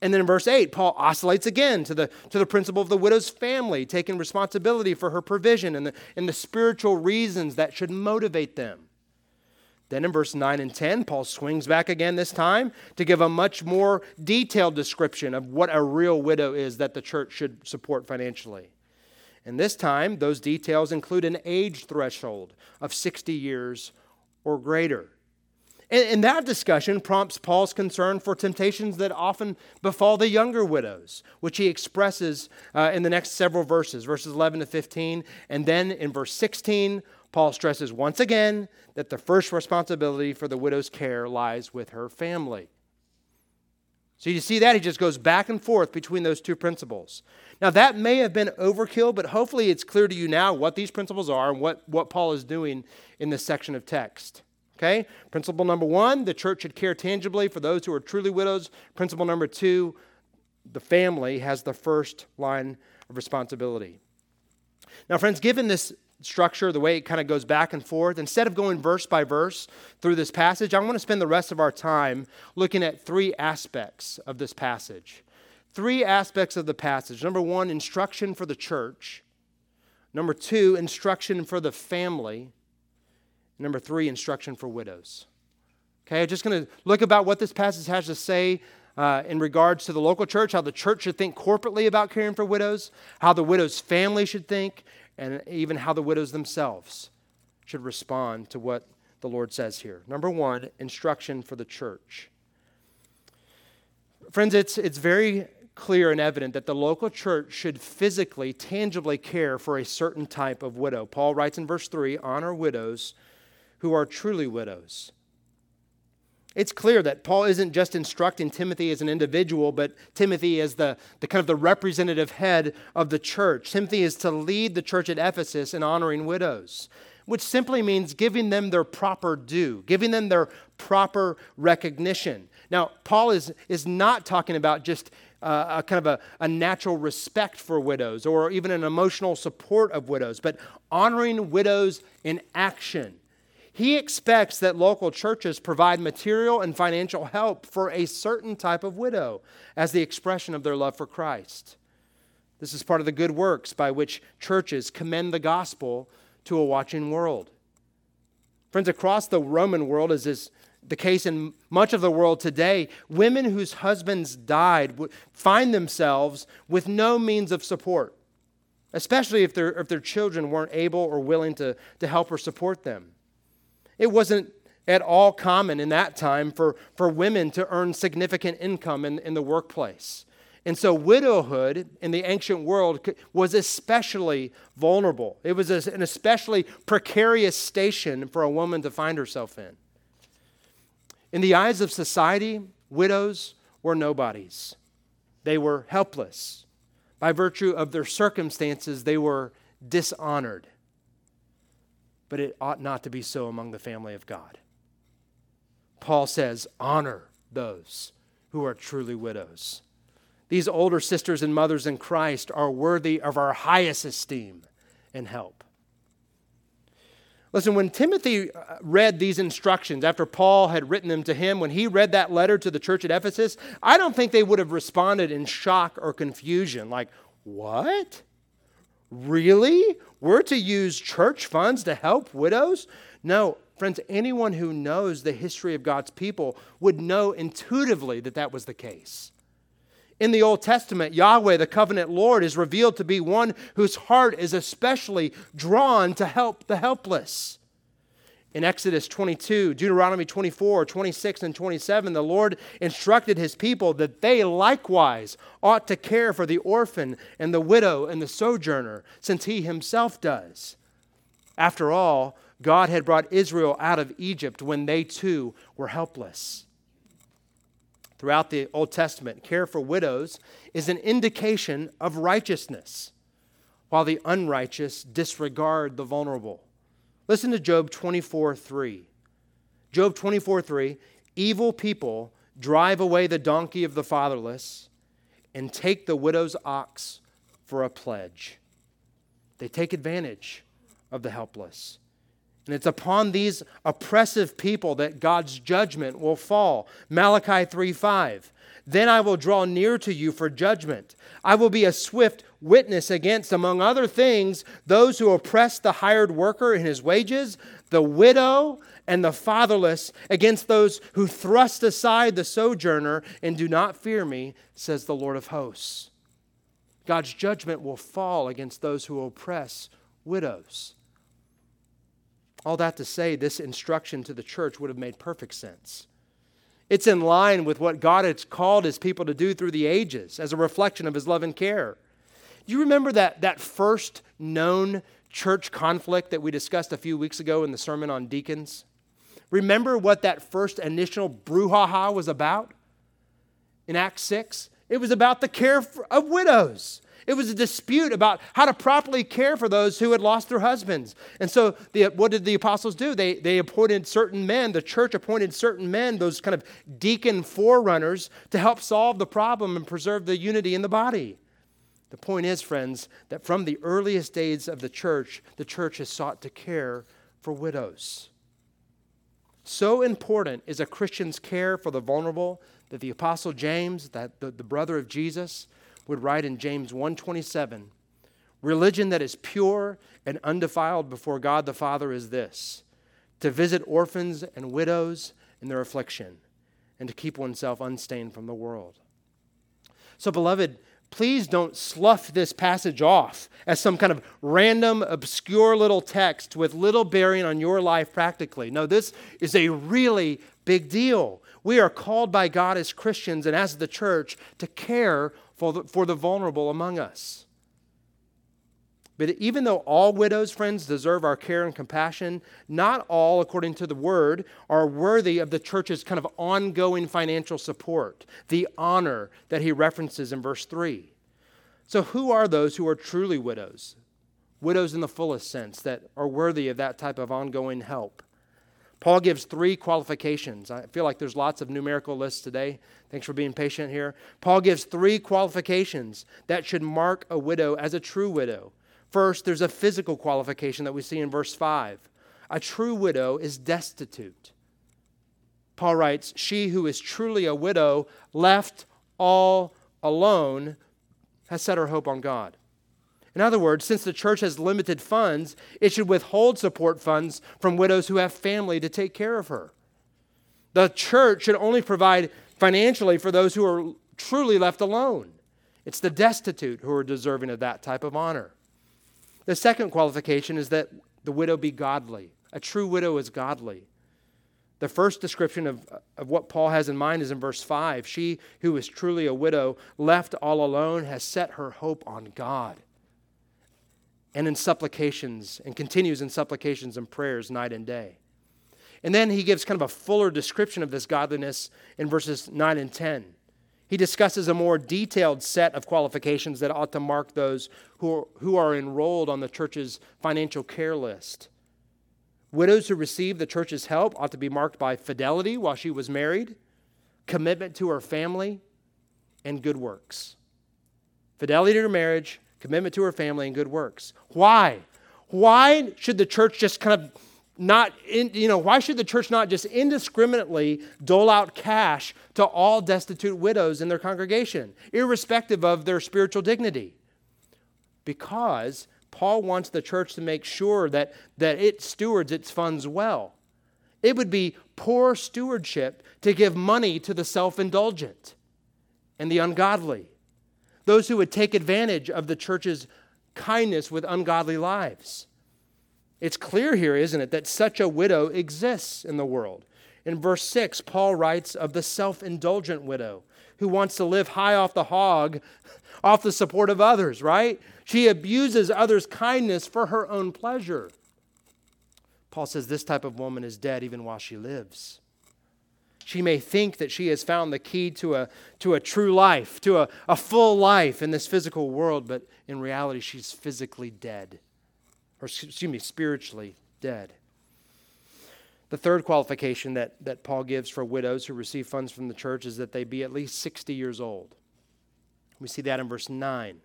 [0.02, 2.98] And then in verse 8, Paul oscillates again to the, to the principle of the
[2.98, 7.90] widow's family, taking responsibility for her provision and the, and the spiritual reasons that should
[7.90, 8.88] motivate them.
[9.90, 13.28] Then in verse 9 and 10, Paul swings back again this time to give a
[13.28, 18.04] much more detailed description of what a real widow is that the church should support
[18.04, 18.70] financially.
[19.44, 23.92] And this time, those details include an age threshold of 60 years
[24.42, 25.10] or greater.
[25.92, 31.22] And, and that discussion prompts Paul's concern for temptations that often befall the younger widows,
[31.40, 35.22] which he expresses uh, in the next several verses, verses 11 to 15.
[35.50, 40.56] And then in verse 16, Paul stresses once again that the first responsibility for the
[40.56, 42.68] widow's care lies with her family.
[44.16, 44.74] So you see that?
[44.74, 47.22] He just goes back and forth between those two principles.
[47.60, 50.92] Now, that may have been overkill, but hopefully it's clear to you now what these
[50.92, 52.84] principles are and what, what Paul is doing
[53.18, 54.42] in this section of text.
[54.82, 55.06] Okay?
[55.30, 58.70] Principle number one the church should care tangibly for those who are truly widows.
[58.94, 59.94] Principle number two
[60.70, 62.76] the family has the first line
[63.10, 63.98] of responsibility.
[65.10, 68.46] Now, friends, given this structure, the way it kind of goes back and forth, instead
[68.46, 69.66] of going verse by verse
[70.00, 73.34] through this passage, I want to spend the rest of our time looking at three
[73.40, 75.24] aspects of this passage.
[75.74, 77.24] Three aspects of the passage.
[77.24, 79.24] Number one, instruction for the church.
[80.14, 82.50] Number two, instruction for the family.
[83.62, 85.26] Number three, instruction for widows.
[86.06, 88.60] Okay, I'm just going to look about what this passage has to say
[88.96, 92.34] uh, in regards to the local church, how the church should think corporately about caring
[92.34, 94.84] for widows, how the widow's family should think,
[95.16, 97.10] and even how the widows themselves
[97.64, 98.88] should respond to what
[99.20, 100.02] the Lord says here.
[100.08, 102.30] Number one, instruction for the church.
[104.32, 109.58] Friends, it's, it's very clear and evident that the local church should physically, tangibly care
[109.58, 111.06] for a certain type of widow.
[111.06, 113.14] Paul writes in verse 3 honor widows
[113.82, 115.10] who are truly widows.
[116.54, 120.96] It's clear that Paul isn't just instructing Timothy as an individual, but Timothy as the,
[121.18, 123.72] the kind of the representative head of the church.
[123.72, 126.88] Timothy is to lead the church at Ephesus in honoring widows,
[127.26, 132.48] which simply means giving them their proper due, giving them their proper recognition.
[132.70, 135.10] Now, Paul is, is not talking about just
[135.42, 139.90] uh, a kind of a, a natural respect for widows or even an emotional support
[139.90, 140.56] of widows, but
[140.92, 143.16] honoring widows in action
[143.72, 148.98] he expects that local churches provide material and financial help for a certain type of
[148.98, 149.40] widow
[149.76, 151.76] as the expression of their love for Christ.
[152.58, 156.08] This is part of the good works by which churches commend the gospel
[156.44, 157.50] to a watching world.
[158.70, 160.50] Friends, across the Roman world, as is
[160.86, 164.98] the case in much of the world today, women whose husbands died
[165.32, 168.16] find themselves with no means of support,
[168.92, 173.11] especially if, if their children weren't able or willing to, to help or support them.
[174.02, 174.52] It wasn't
[174.88, 179.34] at all common in that time for, for women to earn significant income in, in
[179.34, 180.24] the workplace.
[180.66, 185.38] And so, widowhood in the ancient world was especially vulnerable.
[185.44, 189.76] It was an especially precarious station for a woman to find herself in.
[191.30, 192.60] In the eyes of society,
[192.90, 194.74] widows were nobodies,
[195.44, 196.66] they were helpless.
[197.20, 199.52] By virtue of their circumstances, they were
[199.88, 200.66] dishonored
[202.32, 204.56] but it ought not to be so among the family of God.
[206.00, 208.12] Paul says, honor those
[208.52, 209.82] who are truly widows.
[210.48, 214.62] These older sisters and mothers in Christ are worthy of our highest esteem
[215.12, 215.62] and help.
[217.52, 221.72] Listen, when Timothy uh, read these instructions after Paul had written them to him, when
[221.72, 224.72] he read that letter to the church at Ephesus, I don't think they would have
[224.72, 227.10] responded in shock or confusion like,
[227.44, 228.22] What?
[229.12, 229.98] Really?
[230.22, 232.86] We're to use church funds to help widows?
[233.22, 238.52] No, friends, anyone who knows the history of God's people would know intuitively that that
[238.52, 239.30] was the case.
[240.18, 244.38] In the Old Testament, Yahweh, the covenant Lord, is revealed to be one whose heart
[244.38, 247.58] is especially drawn to help the helpless.
[248.54, 254.44] In Exodus 22, Deuteronomy 24, 26, and 27, the Lord instructed his people that they
[254.44, 259.62] likewise ought to care for the orphan and the widow and the sojourner, since he
[259.62, 260.76] himself does.
[261.56, 266.66] After all, God had brought Israel out of Egypt when they too were helpless.
[268.18, 270.38] Throughout the Old Testament, care for widows
[270.74, 273.12] is an indication of righteousness,
[273.88, 276.62] while the unrighteous disregard the vulnerable.
[277.32, 279.06] Listen to Job 24 3.
[279.90, 280.98] Job 24 3
[281.34, 284.90] Evil people drive away the donkey of the fatherless
[285.54, 287.20] and take the widow's ox
[287.64, 288.58] for a pledge.
[289.56, 290.62] They take advantage
[291.10, 291.98] of the helpless.
[292.66, 296.86] And it's upon these oppressive people that God's judgment will fall.
[297.08, 298.52] Malachi 3 5.
[298.86, 301.14] Then I will draw near to you for judgment.
[301.44, 306.32] I will be a swift witness against, among other things, those who oppress the hired
[306.32, 307.58] worker in his wages,
[307.90, 313.96] the widow, and the fatherless, against those who thrust aside the sojourner and do not
[313.96, 316.10] fear me, says the Lord of hosts.
[317.06, 319.88] God's judgment will fall against those who oppress
[320.24, 320.94] widows.
[322.64, 326.06] All that to say, this instruction to the church would have made perfect sense.
[326.92, 330.38] It's in line with what God has called his people to do through the ages
[330.38, 331.96] as a reflection of his love and care.
[332.66, 335.00] Do you remember that, that first known
[335.30, 338.84] church conflict that we discussed a few weeks ago in the sermon on deacons?
[339.50, 342.74] Remember what that first initial brouhaha was about
[343.86, 344.68] in Acts 6?
[344.90, 347.00] It was about the care of widows.
[347.26, 350.60] It was a dispute about how to properly care for those who had lost their
[350.60, 351.14] husbands.
[351.40, 353.14] And so, the, what did the apostles do?
[353.14, 356.64] They, they appointed certain men, the church appointed certain men, those kind of
[356.98, 361.38] deacon forerunners, to help solve the problem and preserve the unity in the body.
[362.10, 366.10] The point is, friends, that from the earliest days of the church, the church has
[366.10, 367.06] sought to care
[367.40, 368.28] for widows.
[369.64, 374.50] So important is a Christian's care for the vulnerable that the apostle James, that the,
[374.50, 375.66] the brother of Jesus,
[376.06, 377.90] would write in James 1:27,
[378.60, 382.84] religion that is pure and undefiled before God the Father is this:
[383.40, 386.38] to visit orphans and widows in their affliction
[386.98, 389.00] and to keep oneself unstained from the world.
[390.18, 390.78] So beloved,
[391.12, 396.74] please don't slough this passage off as some kind of random, obscure little text with
[396.74, 398.70] little bearing on your life practically.
[398.70, 401.40] No, this is a really big deal.
[401.62, 405.84] We are called by God as Christians and as the church to care for the,
[405.84, 407.46] for the vulnerable among us.
[409.22, 413.86] But even though all widows, friends, deserve our care and compassion, not all, according to
[413.86, 419.62] the word, are worthy of the church's kind of ongoing financial support, the honor that
[419.62, 421.12] he references in verse 3.
[421.86, 423.94] So, who are those who are truly widows?
[424.60, 428.24] Widows in the fullest sense that are worthy of that type of ongoing help.
[428.98, 430.68] Paul gives three qualifications.
[430.68, 432.80] I feel like there's lots of numerical lists today.
[433.08, 434.16] Thanks for being patient here.
[434.40, 438.72] Paul gives three qualifications that should mark a widow as a true widow.
[439.12, 442.08] First, there's a physical qualification that we see in verse 5.
[442.48, 444.52] A true widow is destitute.
[445.76, 448.86] Paul writes, She who is truly a widow, left
[449.18, 450.76] all alone,
[451.48, 452.56] has set her hope on God.
[453.34, 457.76] In other words, since the church has limited funds, it should withhold support funds from
[457.76, 459.74] widows who have family to take care of her.
[460.72, 465.32] The church should only provide financially for those who are truly left alone.
[465.84, 468.54] It's the destitute who are deserving of that type of honor.
[469.44, 470.88] The second qualification is that
[471.24, 472.32] the widow be godly.
[472.52, 473.88] A true widow is godly.
[474.78, 478.06] The first description of, of what Paul has in mind is in verse 5.
[478.06, 482.82] She who is truly a widow, left all alone, has set her hope on God
[484.34, 488.18] and in supplications and continues in supplications and prayers night and day.
[489.04, 492.78] And then he gives kind of a fuller description of this godliness in verses 9
[492.78, 493.24] and 10.
[493.92, 498.24] He discusses a more detailed set of qualifications that ought to mark those who are,
[498.38, 501.50] who are enrolled on the church's financial care list.
[502.52, 506.08] Widows who receive the church's help ought to be marked by fidelity while she was
[506.08, 506.56] married,
[507.26, 508.62] commitment to her family,
[509.44, 510.36] and good works.
[511.36, 514.14] Fidelity to her marriage, commitment to her family, and good works.
[514.28, 514.78] Why?
[515.26, 517.12] Why should the church just kind of
[517.66, 522.44] not, in, you know, why should the church not just indiscriminately dole out cash to
[522.44, 526.94] all destitute widows in their congregation, irrespective of their spiritual dignity?
[528.04, 533.34] Because Paul wants the church to make sure that, that it stewards its funds well.
[534.02, 538.34] It would be poor stewardship to give money to the self indulgent
[539.18, 540.08] and the ungodly
[540.84, 542.86] those who would take advantage of the church's
[543.34, 545.26] kindness with ungodly lives.
[546.22, 549.64] It's clear here, isn't it, that such a widow exists in the world.
[550.04, 553.24] In verse 6, Paul writes of the self indulgent widow
[553.56, 555.40] who wants to live high off the hog,
[556.04, 557.60] off the support of others, right?
[557.84, 560.92] She abuses others' kindness for her own pleasure.
[562.30, 565.00] Paul says this type of woman is dead even while she lives.
[566.04, 568.28] She may think that she has found the key to a,
[568.60, 572.60] to a true life, to a, a full life in this physical world, but in
[572.60, 574.38] reality, she's physically dead.
[575.22, 577.12] Or, excuse me, spiritually dead.
[578.70, 582.44] The third qualification that, that Paul gives for widows who receive funds from the church
[582.44, 584.34] is that they be at least 60 years old.
[585.38, 586.60] We see that in verse 9.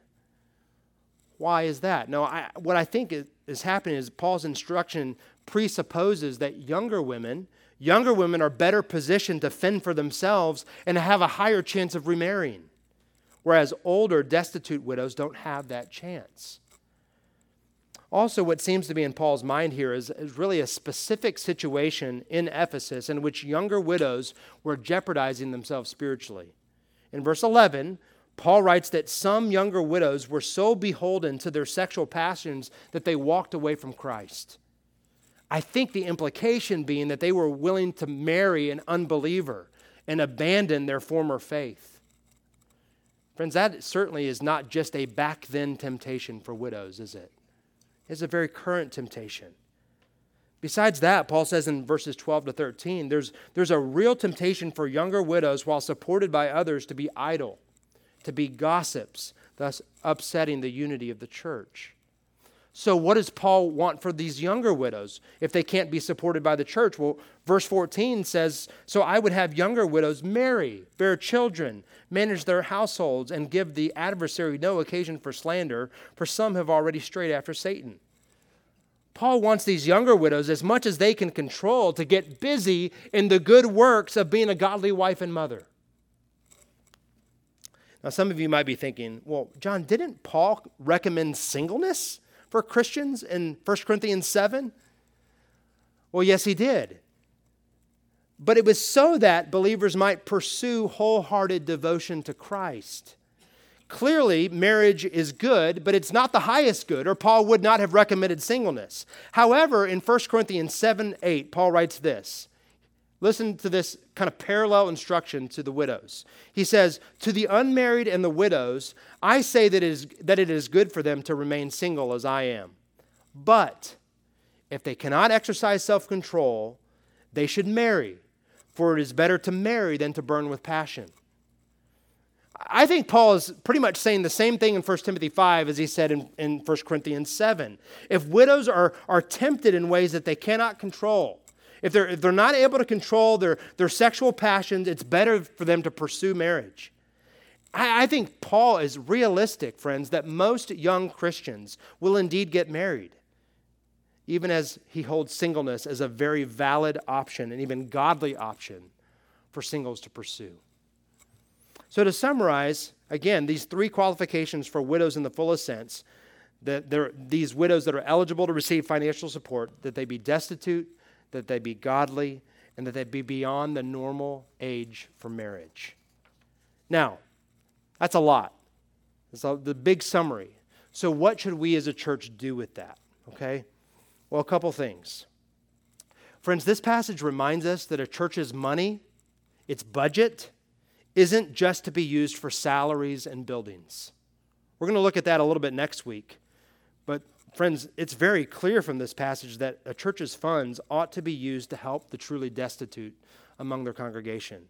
[1.38, 2.10] Why is that?
[2.10, 7.48] No, I, what I think is, is happening is Paul's instruction presupposes that younger women,
[7.78, 12.08] younger women are better positioned to fend for themselves and have a higher chance of
[12.08, 12.70] remarrying,
[13.44, 16.60] whereas older, destitute widows don't have that chance.
[18.18, 22.26] Also, what seems to be in Paul's mind here is, is, really a specific situation
[22.32, 26.48] in Ephesus in which younger widows were jeopardizing themselves spiritually.
[27.14, 28.00] In verse 11,
[28.36, 33.16] Paul writes that some younger widows were so beholden to their sexual passions that they
[33.16, 34.58] walked away from Christ.
[35.52, 39.70] I think the implication being that they were willing to marry an unbeliever
[40.08, 42.00] and abandon their former faith.
[43.36, 47.32] Friends, that certainly is not just a back then temptation for widows, is it?
[48.10, 49.54] It's a very current temptation.
[50.60, 54.88] Besides that, Paul says in verses 12 to 13, there's, there's a real temptation for
[54.88, 57.60] younger widows, while supported by others, to be idle
[58.28, 61.96] to be gossips, thus upsetting the unity of the church.
[62.80, 66.56] So, what does Paul want for these younger widows if they can't be supported by
[66.56, 67.00] the church?
[67.00, 72.62] Well, verse 14 says, So I would have younger widows marry, bear children, manage their
[72.62, 77.52] households, and give the adversary no occasion for slander, for some have already strayed after
[77.52, 78.00] Satan.
[79.16, 83.30] Paul wants these younger widows, as much as they can control, to get busy in
[83.30, 85.64] the good works of being a godly wife and mother.
[88.04, 92.20] Now, some of you might be thinking, well, Jon, didn't Paul recommend singleness
[92.58, 94.72] for Christians in 1 Corinthians 7?
[96.12, 96.98] Well, yes, he did.
[98.40, 103.16] But it was so that believers might pursue wholehearted devotion to Christ.
[103.90, 107.94] Clearly, marriage is good, but it's not the highest good, or Paul would not have
[107.94, 109.06] recommended singleness.
[109.34, 112.48] However, in 1 Corinthians 7 8, Paul writes this
[113.20, 116.24] Listen to this kind of parallel instruction to the widows.
[116.54, 118.94] He says, To the unmarried and the widows,
[119.24, 122.26] I say that it, is, that it is good for them to remain single as
[122.26, 122.72] I am.
[123.34, 123.96] But
[124.70, 126.80] if they cannot exercise self control,
[127.34, 128.20] they should marry,
[128.74, 131.08] for it is better to marry than to burn with passion.
[132.60, 135.78] I think Paul is pretty much saying the same thing in 1 Timothy 5 as
[135.78, 137.78] he said in, in 1 Corinthians 7.
[138.10, 141.40] If widows are, are tempted in ways that they cannot control,
[141.82, 145.66] if they're, if they're not able to control their, their sexual passions, it's better for
[145.66, 146.92] them to pursue marriage.
[147.74, 153.16] I, I think Paul is realistic, friends, that most young Christians will indeed get married,
[154.26, 158.84] even as he holds singleness as a very valid option and even godly option
[159.52, 160.58] for singles to pursue.
[161.90, 166.04] So, to summarize, again, these three qualifications for widows in the fullest sense
[166.64, 170.88] that these widows that are eligible to receive financial support, that they be destitute,
[171.32, 172.42] that they be godly,
[172.76, 175.96] and that they be beyond the normal age for marriage.
[176.90, 177.18] Now,
[178.00, 178.54] that's a lot.
[179.34, 180.56] It's That's the big summary.
[180.92, 182.98] So, what should we as a church do with that?
[183.30, 183.66] Okay?
[184.30, 185.26] Well, a couple things.
[186.42, 189.02] Friends, this passage reminds us that a church's money,
[189.68, 190.52] its budget,
[191.16, 194.12] isn't just to be used for salaries and buildings.
[194.80, 196.40] We're going to look at that a little bit next week.
[197.54, 201.70] Friends, it's very clear from this passage that a church's funds ought to be used
[201.72, 203.16] to help the truly destitute
[203.58, 204.68] among their congregation.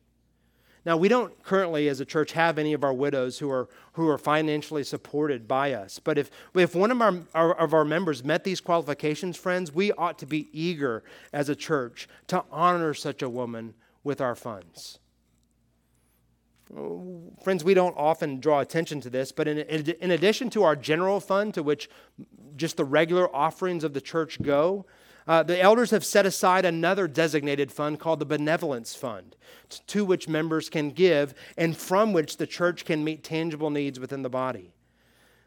[0.86, 4.07] Now, we don't currently, as a church, have any of our widows who are, who
[4.07, 5.99] are financially supported by us.
[5.99, 9.91] But if, if one of our, our, of our members met these qualifications, friends, we
[9.91, 11.03] ought to be eager
[11.34, 13.73] as a church to honor such a woman
[14.05, 14.99] with our funds.
[17.43, 21.20] Friends, we don't often draw attention to this, but in, in addition to our general
[21.20, 21.89] fund, to which
[22.57, 24.86] just the regular offerings of the church go,
[25.28, 29.36] uh, the elders have set aside another designated fund called the Benevolence Fund,
[29.88, 34.22] to which members can give and from which the church can meet tangible needs within
[34.22, 34.74] the body.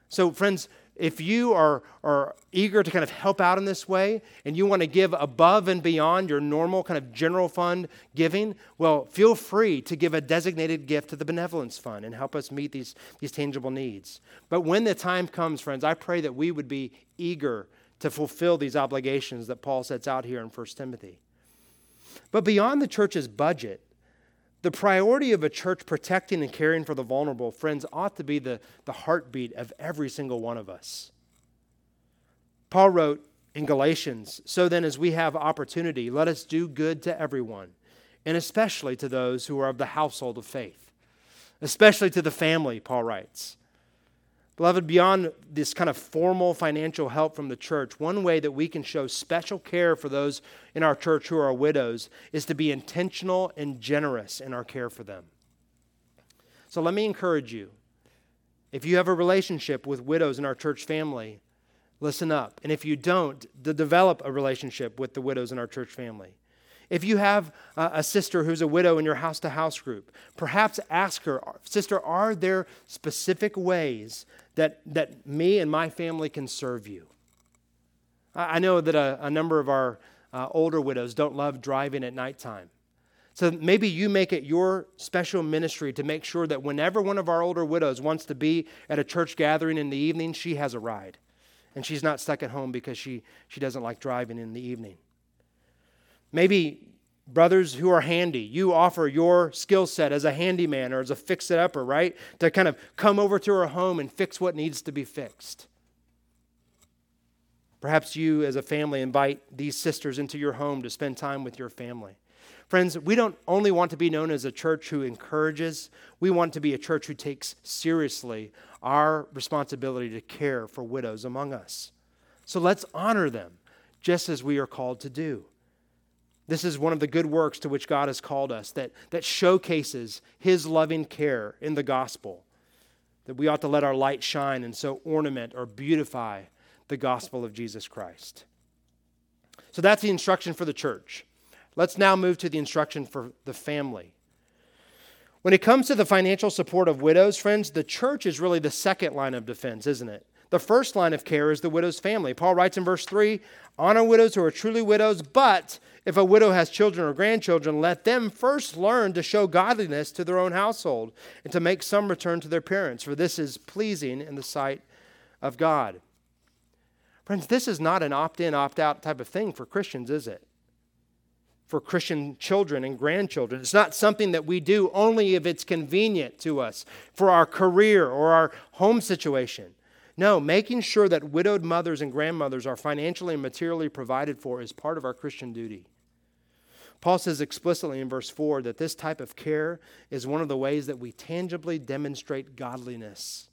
[0.08, 0.68] So, friends,
[1.00, 4.66] if you are, are eager to kind of help out in this way and you
[4.66, 9.34] want to give above and beyond your normal kind of general fund giving, well, feel
[9.34, 12.94] free to give a designated gift to the benevolence fund and help us meet these,
[13.18, 14.20] these tangible needs.
[14.48, 17.66] But when the time comes, friends, I pray that we would be eager
[18.00, 21.18] to fulfill these obligations that Paul sets out here in 1 Timothy.
[22.30, 23.82] But beyond the church's budget,
[24.62, 28.38] the priority of a church protecting and caring for the vulnerable, friends, ought to be
[28.38, 31.12] the, the heartbeat of every single one of us.
[32.68, 37.20] Paul wrote in Galatians So then, as we have opportunity, let us do good to
[37.20, 37.70] everyone,
[38.24, 40.90] and especially to those who are of the household of faith,
[41.60, 43.56] especially to the family, Paul writes.
[44.60, 48.68] Beloved, beyond this kind of formal financial help from the church, one way that we
[48.68, 50.42] can show special care for those
[50.74, 54.90] in our church who are widows is to be intentional and generous in our care
[54.90, 55.24] for them.
[56.68, 57.70] So let me encourage you
[58.70, 61.40] if you have a relationship with widows in our church family,
[62.00, 62.60] listen up.
[62.62, 66.34] And if you don't, to develop a relationship with the widows in our church family.
[66.90, 70.80] If you have a sister who's a widow in your house to house group, perhaps
[70.90, 74.26] ask her, Sister, are there specific ways
[74.60, 77.06] that, that me and my family can serve you?
[78.34, 79.98] I know that a, a number of our
[80.32, 82.68] uh, older widows don't love driving at nighttime.
[83.32, 87.28] So maybe you make it your special ministry to make sure that whenever one of
[87.28, 90.74] our older widows wants to be at a church gathering in the evening, she has
[90.74, 91.16] a ride.
[91.74, 94.98] And she's not stuck at home because she, she doesn't like driving in the evening.
[96.32, 96.80] Maybe
[97.32, 101.16] brothers who are handy, you offer your skill set as a handyman or as a
[101.16, 102.16] fix it upper, right?
[102.38, 105.66] To kind of come over to her home and fix what needs to be fixed.
[107.80, 111.58] Perhaps you, as a family, invite these sisters into your home to spend time with
[111.58, 112.16] your family.
[112.68, 116.52] Friends, we don't only want to be known as a church who encourages, we want
[116.52, 118.52] to be a church who takes seriously
[118.82, 121.90] our responsibility to care for widows among us.
[122.44, 123.58] So let's honor them
[124.00, 125.46] just as we are called to do.
[126.50, 129.22] This is one of the good works to which God has called us that, that
[129.22, 132.42] showcases His loving care in the gospel.
[133.26, 136.42] That we ought to let our light shine and so ornament or beautify
[136.88, 138.46] the gospel of Jesus Christ.
[139.70, 141.24] So that's the instruction for the church.
[141.76, 144.12] Let's now move to the instruction for the family.
[145.42, 148.72] When it comes to the financial support of widows, friends, the church is really the
[148.72, 150.26] second line of defense, isn't it?
[150.50, 152.34] The first line of care is the widow's family.
[152.34, 153.40] Paul writes in verse 3
[153.78, 158.04] Honor widows who are truly widows, but if a widow has children or grandchildren, let
[158.04, 161.12] them first learn to show godliness to their own household
[161.44, 164.82] and to make some return to their parents, for this is pleasing in the sight
[165.40, 166.00] of God.
[167.24, 170.26] Friends, this is not an opt in, opt out type of thing for Christians, is
[170.26, 170.46] it?
[171.68, 173.60] For Christian children and grandchildren.
[173.60, 178.08] It's not something that we do only if it's convenient to us for our career
[178.08, 179.74] or our home situation.
[180.20, 184.70] No, making sure that widowed mothers and grandmothers are financially and materially provided for is
[184.70, 185.86] part of our Christian duty.
[187.00, 190.58] Paul says explicitly in verse 4 that this type of care is one of the
[190.58, 193.48] ways that we tangibly demonstrate godliness,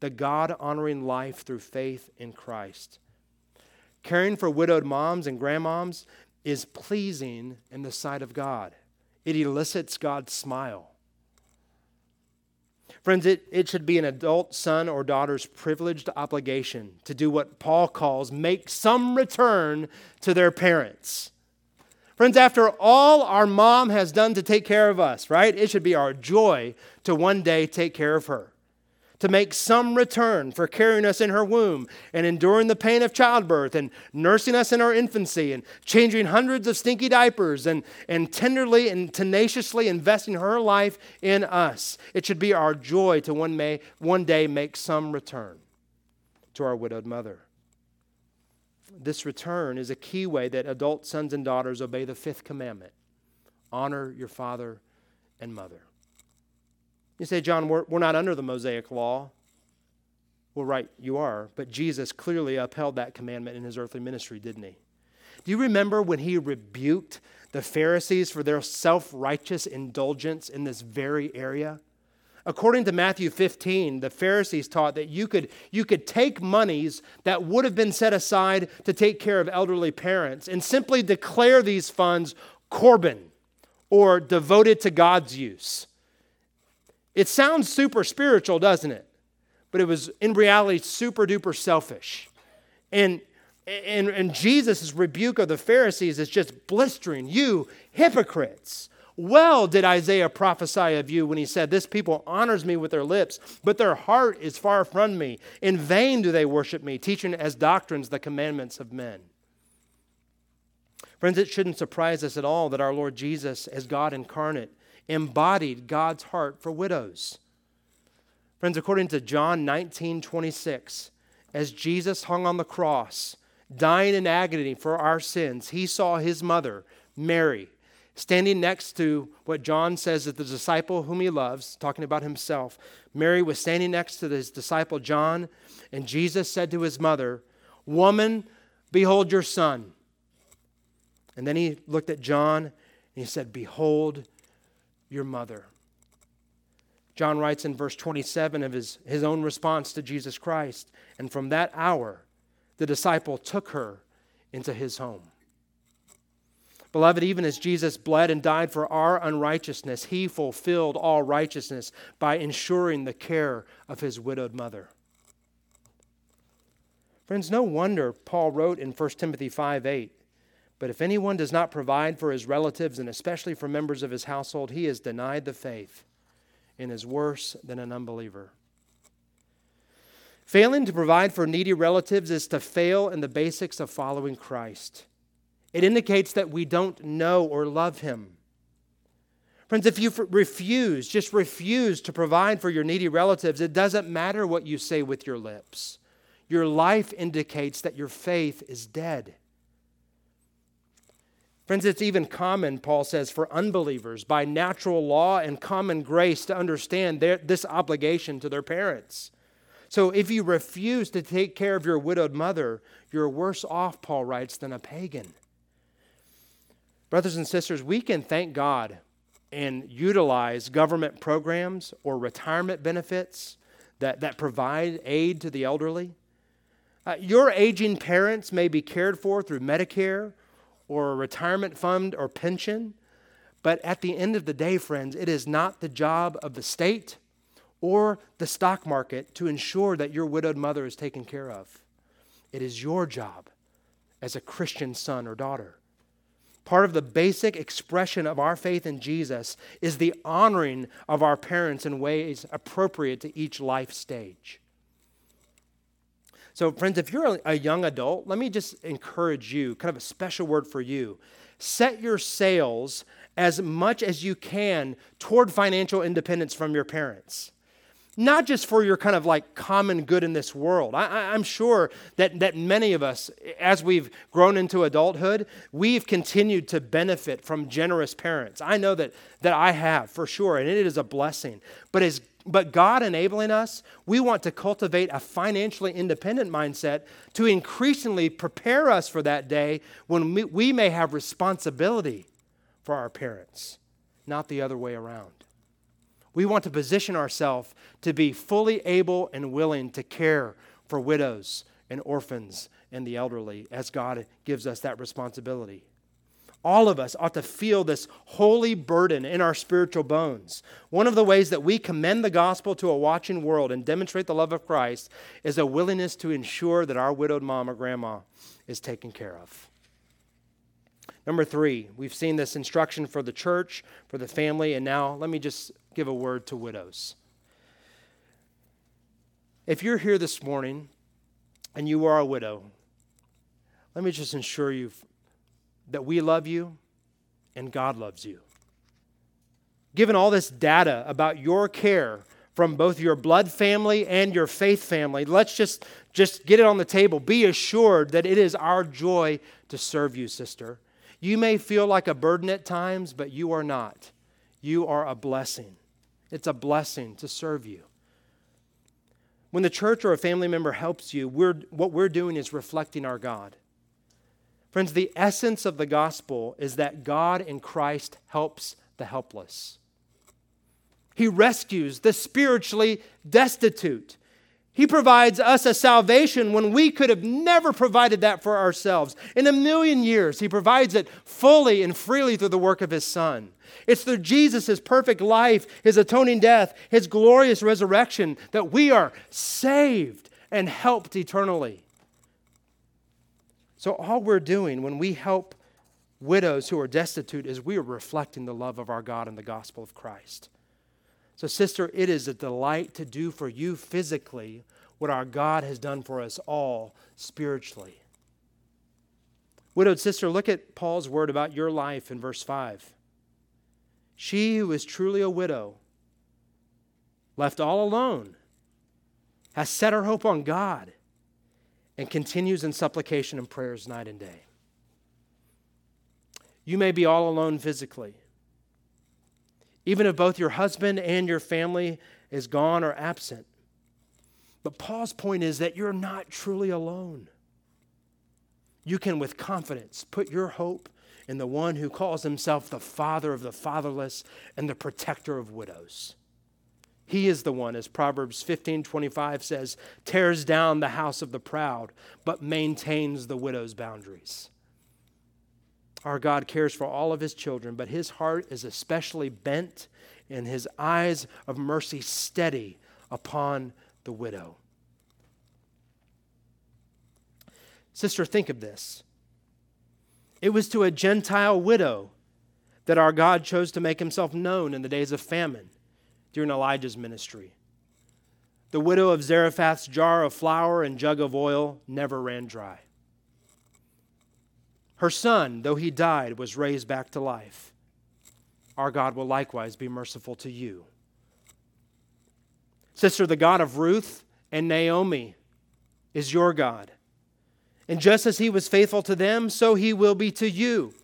[0.00, 2.98] the God honoring life through faith in Christ.
[4.02, 6.04] Caring for widowed moms and grandmoms
[6.44, 8.74] is pleasing in the sight of God.
[9.24, 10.90] It elicits God's smile.
[13.02, 17.58] Friends, it, it should be an adult son or daughter's privileged obligation to do what
[17.58, 19.88] Paul calls make some return
[20.20, 21.30] to their parents.
[22.14, 25.82] Friends, after all our mom has done to take care of us, right, it should
[25.82, 26.74] be our joy
[27.04, 28.52] to one day take care of her
[29.20, 33.12] to make some return for carrying us in her womb and enduring the pain of
[33.12, 38.32] childbirth and nursing us in our infancy and changing hundreds of stinky diapers and, and
[38.32, 41.98] tenderly and tenaciously investing her life in us.
[42.14, 45.58] It should be our joy to one, may, one day make some return
[46.54, 47.40] to our widowed mother.
[48.92, 52.92] This return is a key way that adult sons and daughters obey the fifth commandment
[53.72, 54.80] honor your father
[55.38, 55.82] and mother.
[57.20, 59.28] You say, Jon, we're, we're not under the Mosaic law.
[60.54, 61.50] Well, right, you are.
[61.54, 64.78] But Jesus clearly upheld that commandment in his earthly ministry, didn't he?
[65.44, 67.20] Do you remember when he rebuked
[67.52, 71.80] the Pharisees for their self righteous indulgence in this very area?
[72.46, 77.42] According to Matthew 15, the Pharisees taught that you could, you could take monies that
[77.42, 81.90] would have been set aside to take care of elderly parents and simply declare these
[81.90, 82.34] funds
[82.70, 83.30] Corban
[83.90, 85.86] or devoted to God's use.
[87.14, 89.06] It sounds super spiritual, doesn't it?
[89.70, 92.28] But it was in reality super duper selfish.
[92.92, 93.20] And,
[93.66, 97.28] and, and Jesus' rebuke of the Pharisees is just blistering.
[97.28, 98.88] You hypocrites.
[99.16, 103.04] Well did Isaiah prophesy of you when he said, This people honors me with their
[103.04, 105.38] lips, but their heart is far from me.
[105.60, 109.20] In vain do they worship me, teaching as doctrines the commandments of men.
[111.18, 114.72] Friends, it shouldn't surprise us at all that our Lord Jesus, as God incarnate,
[115.10, 117.38] embodied God's heart for widows.
[118.58, 121.10] Friends, according to John 19 26,
[121.52, 123.36] as Jesus hung on the cross,
[123.74, 126.84] dying in agony for our sins, he saw his mother,
[127.16, 127.68] Mary,
[128.14, 132.78] standing next to what John says is the disciple whom he loves, talking about himself.
[133.12, 135.48] Mary was standing next to his disciple John,
[135.90, 137.42] and Jesus said to his mother,
[137.84, 138.44] Woman,
[138.92, 139.92] behold your son.
[141.36, 142.72] And then he looked at John and
[143.14, 144.28] he said, Behold
[145.10, 145.66] your mother.
[147.14, 151.50] John writes in verse 27 of his, his own response to Jesus Christ, and from
[151.50, 152.22] that hour,
[152.78, 154.00] the disciple took her
[154.52, 155.22] into his home.
[156.92, 162.36] Beloved, even as Jesus bled and died for our unrighteousness, he fulfilled all righteousness by
[162.36, 164.88] ensuring the care of his widowed mother.
[167.26, 170.12] Friends, no wonder Paul wrote in 1 Timothy 5 8,
[170.80, 174.24] but if anyone does not provide for his relatives and especially for members of his
[174.24, 176.04] household, he has denied the faith
[176.78, 178.50] and is worse than an unbeliever.
[180.46, 185.04] Failing to provide for needy relatives is to fail in the basics of following Christ.
[185.74, 188.38] It indicates that we don't know or love him.
[189.68, 194.46] Friends, if you refuse, just refuse to provide for your needy relatives, it doesn't matter
[194.46, 195.98] what you say with your lips.
[196.48, 199.34] Your life indicates that your faith is dead.
[201.70, 206.56] Friends, it's even common, Paul says, for unbelievers by natural law and common grace to
[206.56, 209.30] understand their, this obligation to their parents.
[209.88, 214.24] So if you refuse to take care of your widowed mother, you're worse off, Paul
[214.24, 215.32] writes, than a pagan.
[217.08, 218.98] Brothers and sisters, we can thank God
[219.52, 223.58] and utilize government programs or retirement benefits
[224.00, 226.16] that, that provide aid to the elderly.
[227.06, 230.32] Uh, your aging parents may be cared for through Medicare
[230.90, 232.94] or a retirement fund or pension.
[233.62, 236.62] But at the end of the day, friends, it is not the job of the
[236.62, 237.16] state
[237.80, 241.78] or the stock market to ensure that your widowed mother is taken care of.
[242.52, 243.48] It is your job
[244.20, 245.76] as a Christian son or daughter.
[246.64, 251.36] Part of the basic expression of our faith in Jesus is the honoring of our
[251.36, 254.60] parents in ways appropriate to each life stage.
[256.60, 260.00] So, friends, if you're a young adult, let me just encourage you, kind of a
[260.00, 261.18] special word for you.
[261.58, 267.52] Set your sails as much as you can toward financial independence from your parents.
[268.18, 270.94] Not just for your kind of like common good in this world.
[270.94, 276.68] I, am sure that, that many of us, as we've grown into adulthood, we've continued
[276.68, 278.60] to benefit from generous parents.
[278.60, 281.62] I know that, that I have for sure, and it is a blessing.
[281.90, 287.02] But as but God enabling us, we want to cultivate a financially independent mindset
[287.34, 292.26] to increasingly prepare us for that day when we may have responsibility
[292.82, 293.78] for our parents,
[294.26, 295.32] not the other way around.
[296.32, 300.54] We want to position ourselves to be fully able and willing to care
[300.86, 305.84] for widows and orphans and the elderly as God gives us that responsibility
[306.62, 310.62] all of us ought to feel this holy burden in our spiritual bones.
[310.90, 314.26] One of the ways that we commend the gospel to a watching world and demonstrate
[314.26, 315.10] the love of Christ
[315.42, 318.20] is a willingness to ensure that our widowed mom or grandma
[318.66, 319.68] is taken care of.
[321.26, 325.30] Number three, we've seen this instruction for the church, for the family, and now let
[325.30, 327.14] me just give a word to widows.
[329.66, 330.88] If you're here this morning
[331.74, 332.64] and you are a widow,
[333.94, 334.90] let me just ensure you
[335.90, 336.76] that we love you
[337.54, 338.40] and God loves you.
[339.94, 342.20] Given all this data about your care
[342.54, 346.78] from both your blood family and your faith family, let's just, just get it on
[346.78, 347.18] the table.
[347.20, 350.78] Be assured that it is our joy to serve you, sister.
[351.18, 354.10] You may feel like a burden at times, but you are not.
[354.60, 355.76] You are a blessing.
[356.30, 357.82] It's a blessing to serve you.
[359.50, 363.04] When the church or a family member helps you, we're, what we're doing is reflecting
[363.04, 363.56] our God.
[364.70, 369.78] Friends, the essence of the gospel is that God in Christ helps the helpless.
[371.14, 374.16] He rescues the spiritually destitute.
[374.72, 379.16] He provides us a salvation when we could have never provided that for ourselves.
[379.34, 383.04] In a million years, He provides it fully and freely through the work of His
[383.04, 383.50] Son.
[383.86, 389.12] It's through Jesus' His perfect life, His atoning death, His glorious resurrection that we are
[389.28, 391.82] saved and helped eternally.
[393.80, 395.54] So, all we're doing when we help
[396.20, 399.42] widows who are destitute is we are reflecting the love of our God and the
[399.42, 400.50] gospel of Christ.
[401.34, 404.66] So, sister, it is a delight to do for you physically
[404.98, 408.02] what our God has done for us all spiritually.
[409.74, 412.92] Widowed sister, look at Paul's word about your life in verse 5.
[414.14, 415.76] She who is truly a widow,
[417.38, 418.36] left all alone,
[419.54, 420.92] has set her hope on God
[422.00, 424.44] and continues in supplication and prayers night and day.
[426.64, 428.14] You may be all alone physically.
[429.84, 431.98] Even if both your husband and your family
[432.30, 433.44] is gone or absent.
[434.62, 437.28] But Paul's point is that you're not truly alone.
[438.82, 440.88] You can, with confidence, put your hope
[441.28, 444.24] in the one who calls himself the father of the fatherless
[444.56, 446.14] and the protector of widows.
[447.10, 451.40] He is the one, as Proverbs 15 25 says, tears down the house of the
[451.40, 451.90] proud,
[452.24, 454.48] but maintains the widow's boundaries.
[456.04, 459.88] Our God cares for all of his children, but his heart is especially bent
[460.30, 462.78] and his eyes of mercy steady
[463.10, 463.72] upon
[464.04, 464.58] the widow.
[467.92, 469.02] Sister, think of this.
[470.40, 472.12] It was to a Gentile widow
[472.84, 475.70] that our God chose to make himself known in the days of famine
[476.32, 477.54] during Elijah's ministry.
[478.70, 482.80] The widow of Zarephath's jar of flour and jug of oil never ran dry.
[484.96, 487.72] Her son, though he died, was raised back to life.
[488.76, 490.84] Our God will likewise be merciful to you.
[492.94, 495.34] Sister, the God of Ruth and Naomi
[496.12, 496.92] is your God.
[497.88, 500.94] And just as he was faithful to them, so he will be to you.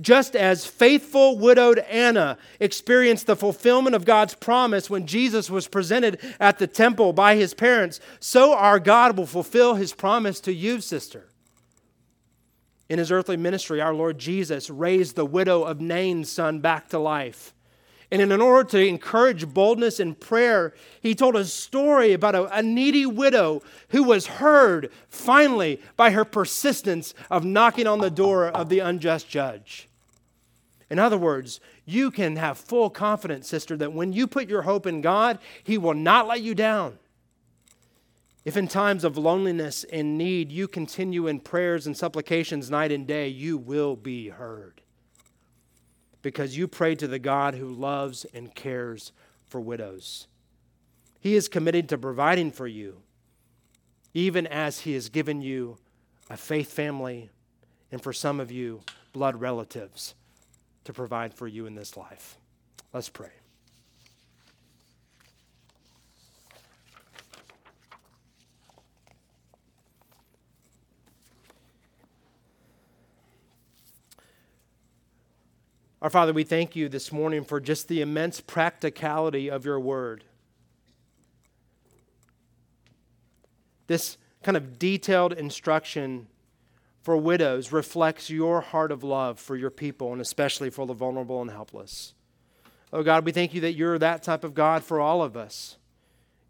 [0.00, 6.18] Just as faithful widowed Anna experienced the fulfillment of God's promise when Jesus was presented
[6.40, 10.80] at the temple by his parents, so our God will fulfill his promise to you,
[10.80, 11.28] sister.
[12.88, 16.98] In his earthly ministry, our Lord Jesus raised the widow of Nain's son back to
[16.98, 17.53] life.
[18.14, 22.62] And in order to encourage boldness in prayer, he told a story about a, a,
[22.62, 28.68] needy widow who was heard finally by her persistence of knocking on the door of
[28.68, 29.88] the unjust judge.
[30.88, 34.86] In other words, you can have full confidence, sister, that when you put your hope
[34.86, 37.00] in God, he will not let you down.
[38.44, 43.08] If in times of loneliness and need you continue in prayers and supplications night and
[43.08, 44.83] day, you will be heard
[46.24, 49.12] because you pray to the God who loves and cares
[49.46, 50.26] for widows.
[51.20, 53.02] He is committed to providing for you,
[54.14, 55.76] even as He has given you
[56.30, 57.28] a faith family
[57.92, 58.80] and for some of you,
[59.12, 60.14] blood relatives
[60.84, 62.38] to provide for you in this life.
[62.94, 63.43] Let's pray.
[76.04, 80.22] Our Father, we thank you this morning for just the immense practicality of your word.
[83.86, 86.26] This kind of detailed instruction
[87.00, 91.40] for widows reflects your heart of love for your people and especially for the vulnerable
[91.40, 92.12] and helpless.
[92.92, 95.78] Oh God, we thank you that you're that type of God for all of us.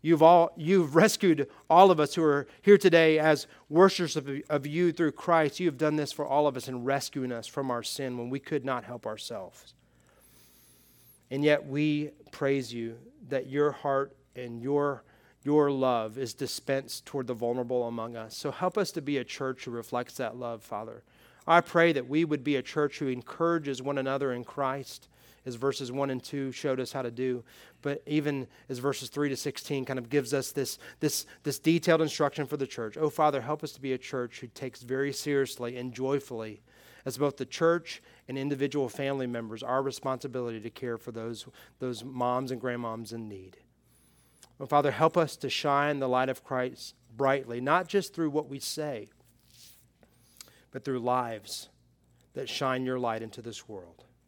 [0.04, 4.66] You've, all, you've rescued all of us who are here today as worshipers of, of
[4.66, 5.58] you through Christ.
[5.58, 8.28] You have done this for all of us in rescuing us from our sin when
[8.28, 9.72] we could not help ourselves.
[11.30, 12.98] And yet we praise you
[13.30, 15.04] that your heart and your,
[15.42, 18.36] your love is dispensed toward the vulnerable among us.
[18.36, 21.02] So help us to be a church who reflects that love, Father.
[21.46, 25.08] I pray that we would be a church who encourages one another in Christ
[25.46, 27.44] as verses 1 and 2 showed us how to do.
[27.82, 32.00] But even as verses 3 to 16 kind of gives us this, this, this detailed
[32.00, 32.96] instruction for the church.
[32.96, 36.62] Oh, Father, help us to be a church who takes very seriously and joyfully,
[37.04, 41.46] as both the church and individual family members, our responsibility to care for those,
[41.78, 43.58] those moms and grandmoms in need.
[44.58, 48.48] Oh, Father, help us to shine the light of Christ brightly, not just through what
[48.48, 49.08] we say,
[50.70, 51.68] but through lives
[52.34, 54.04] that shine your light into this world.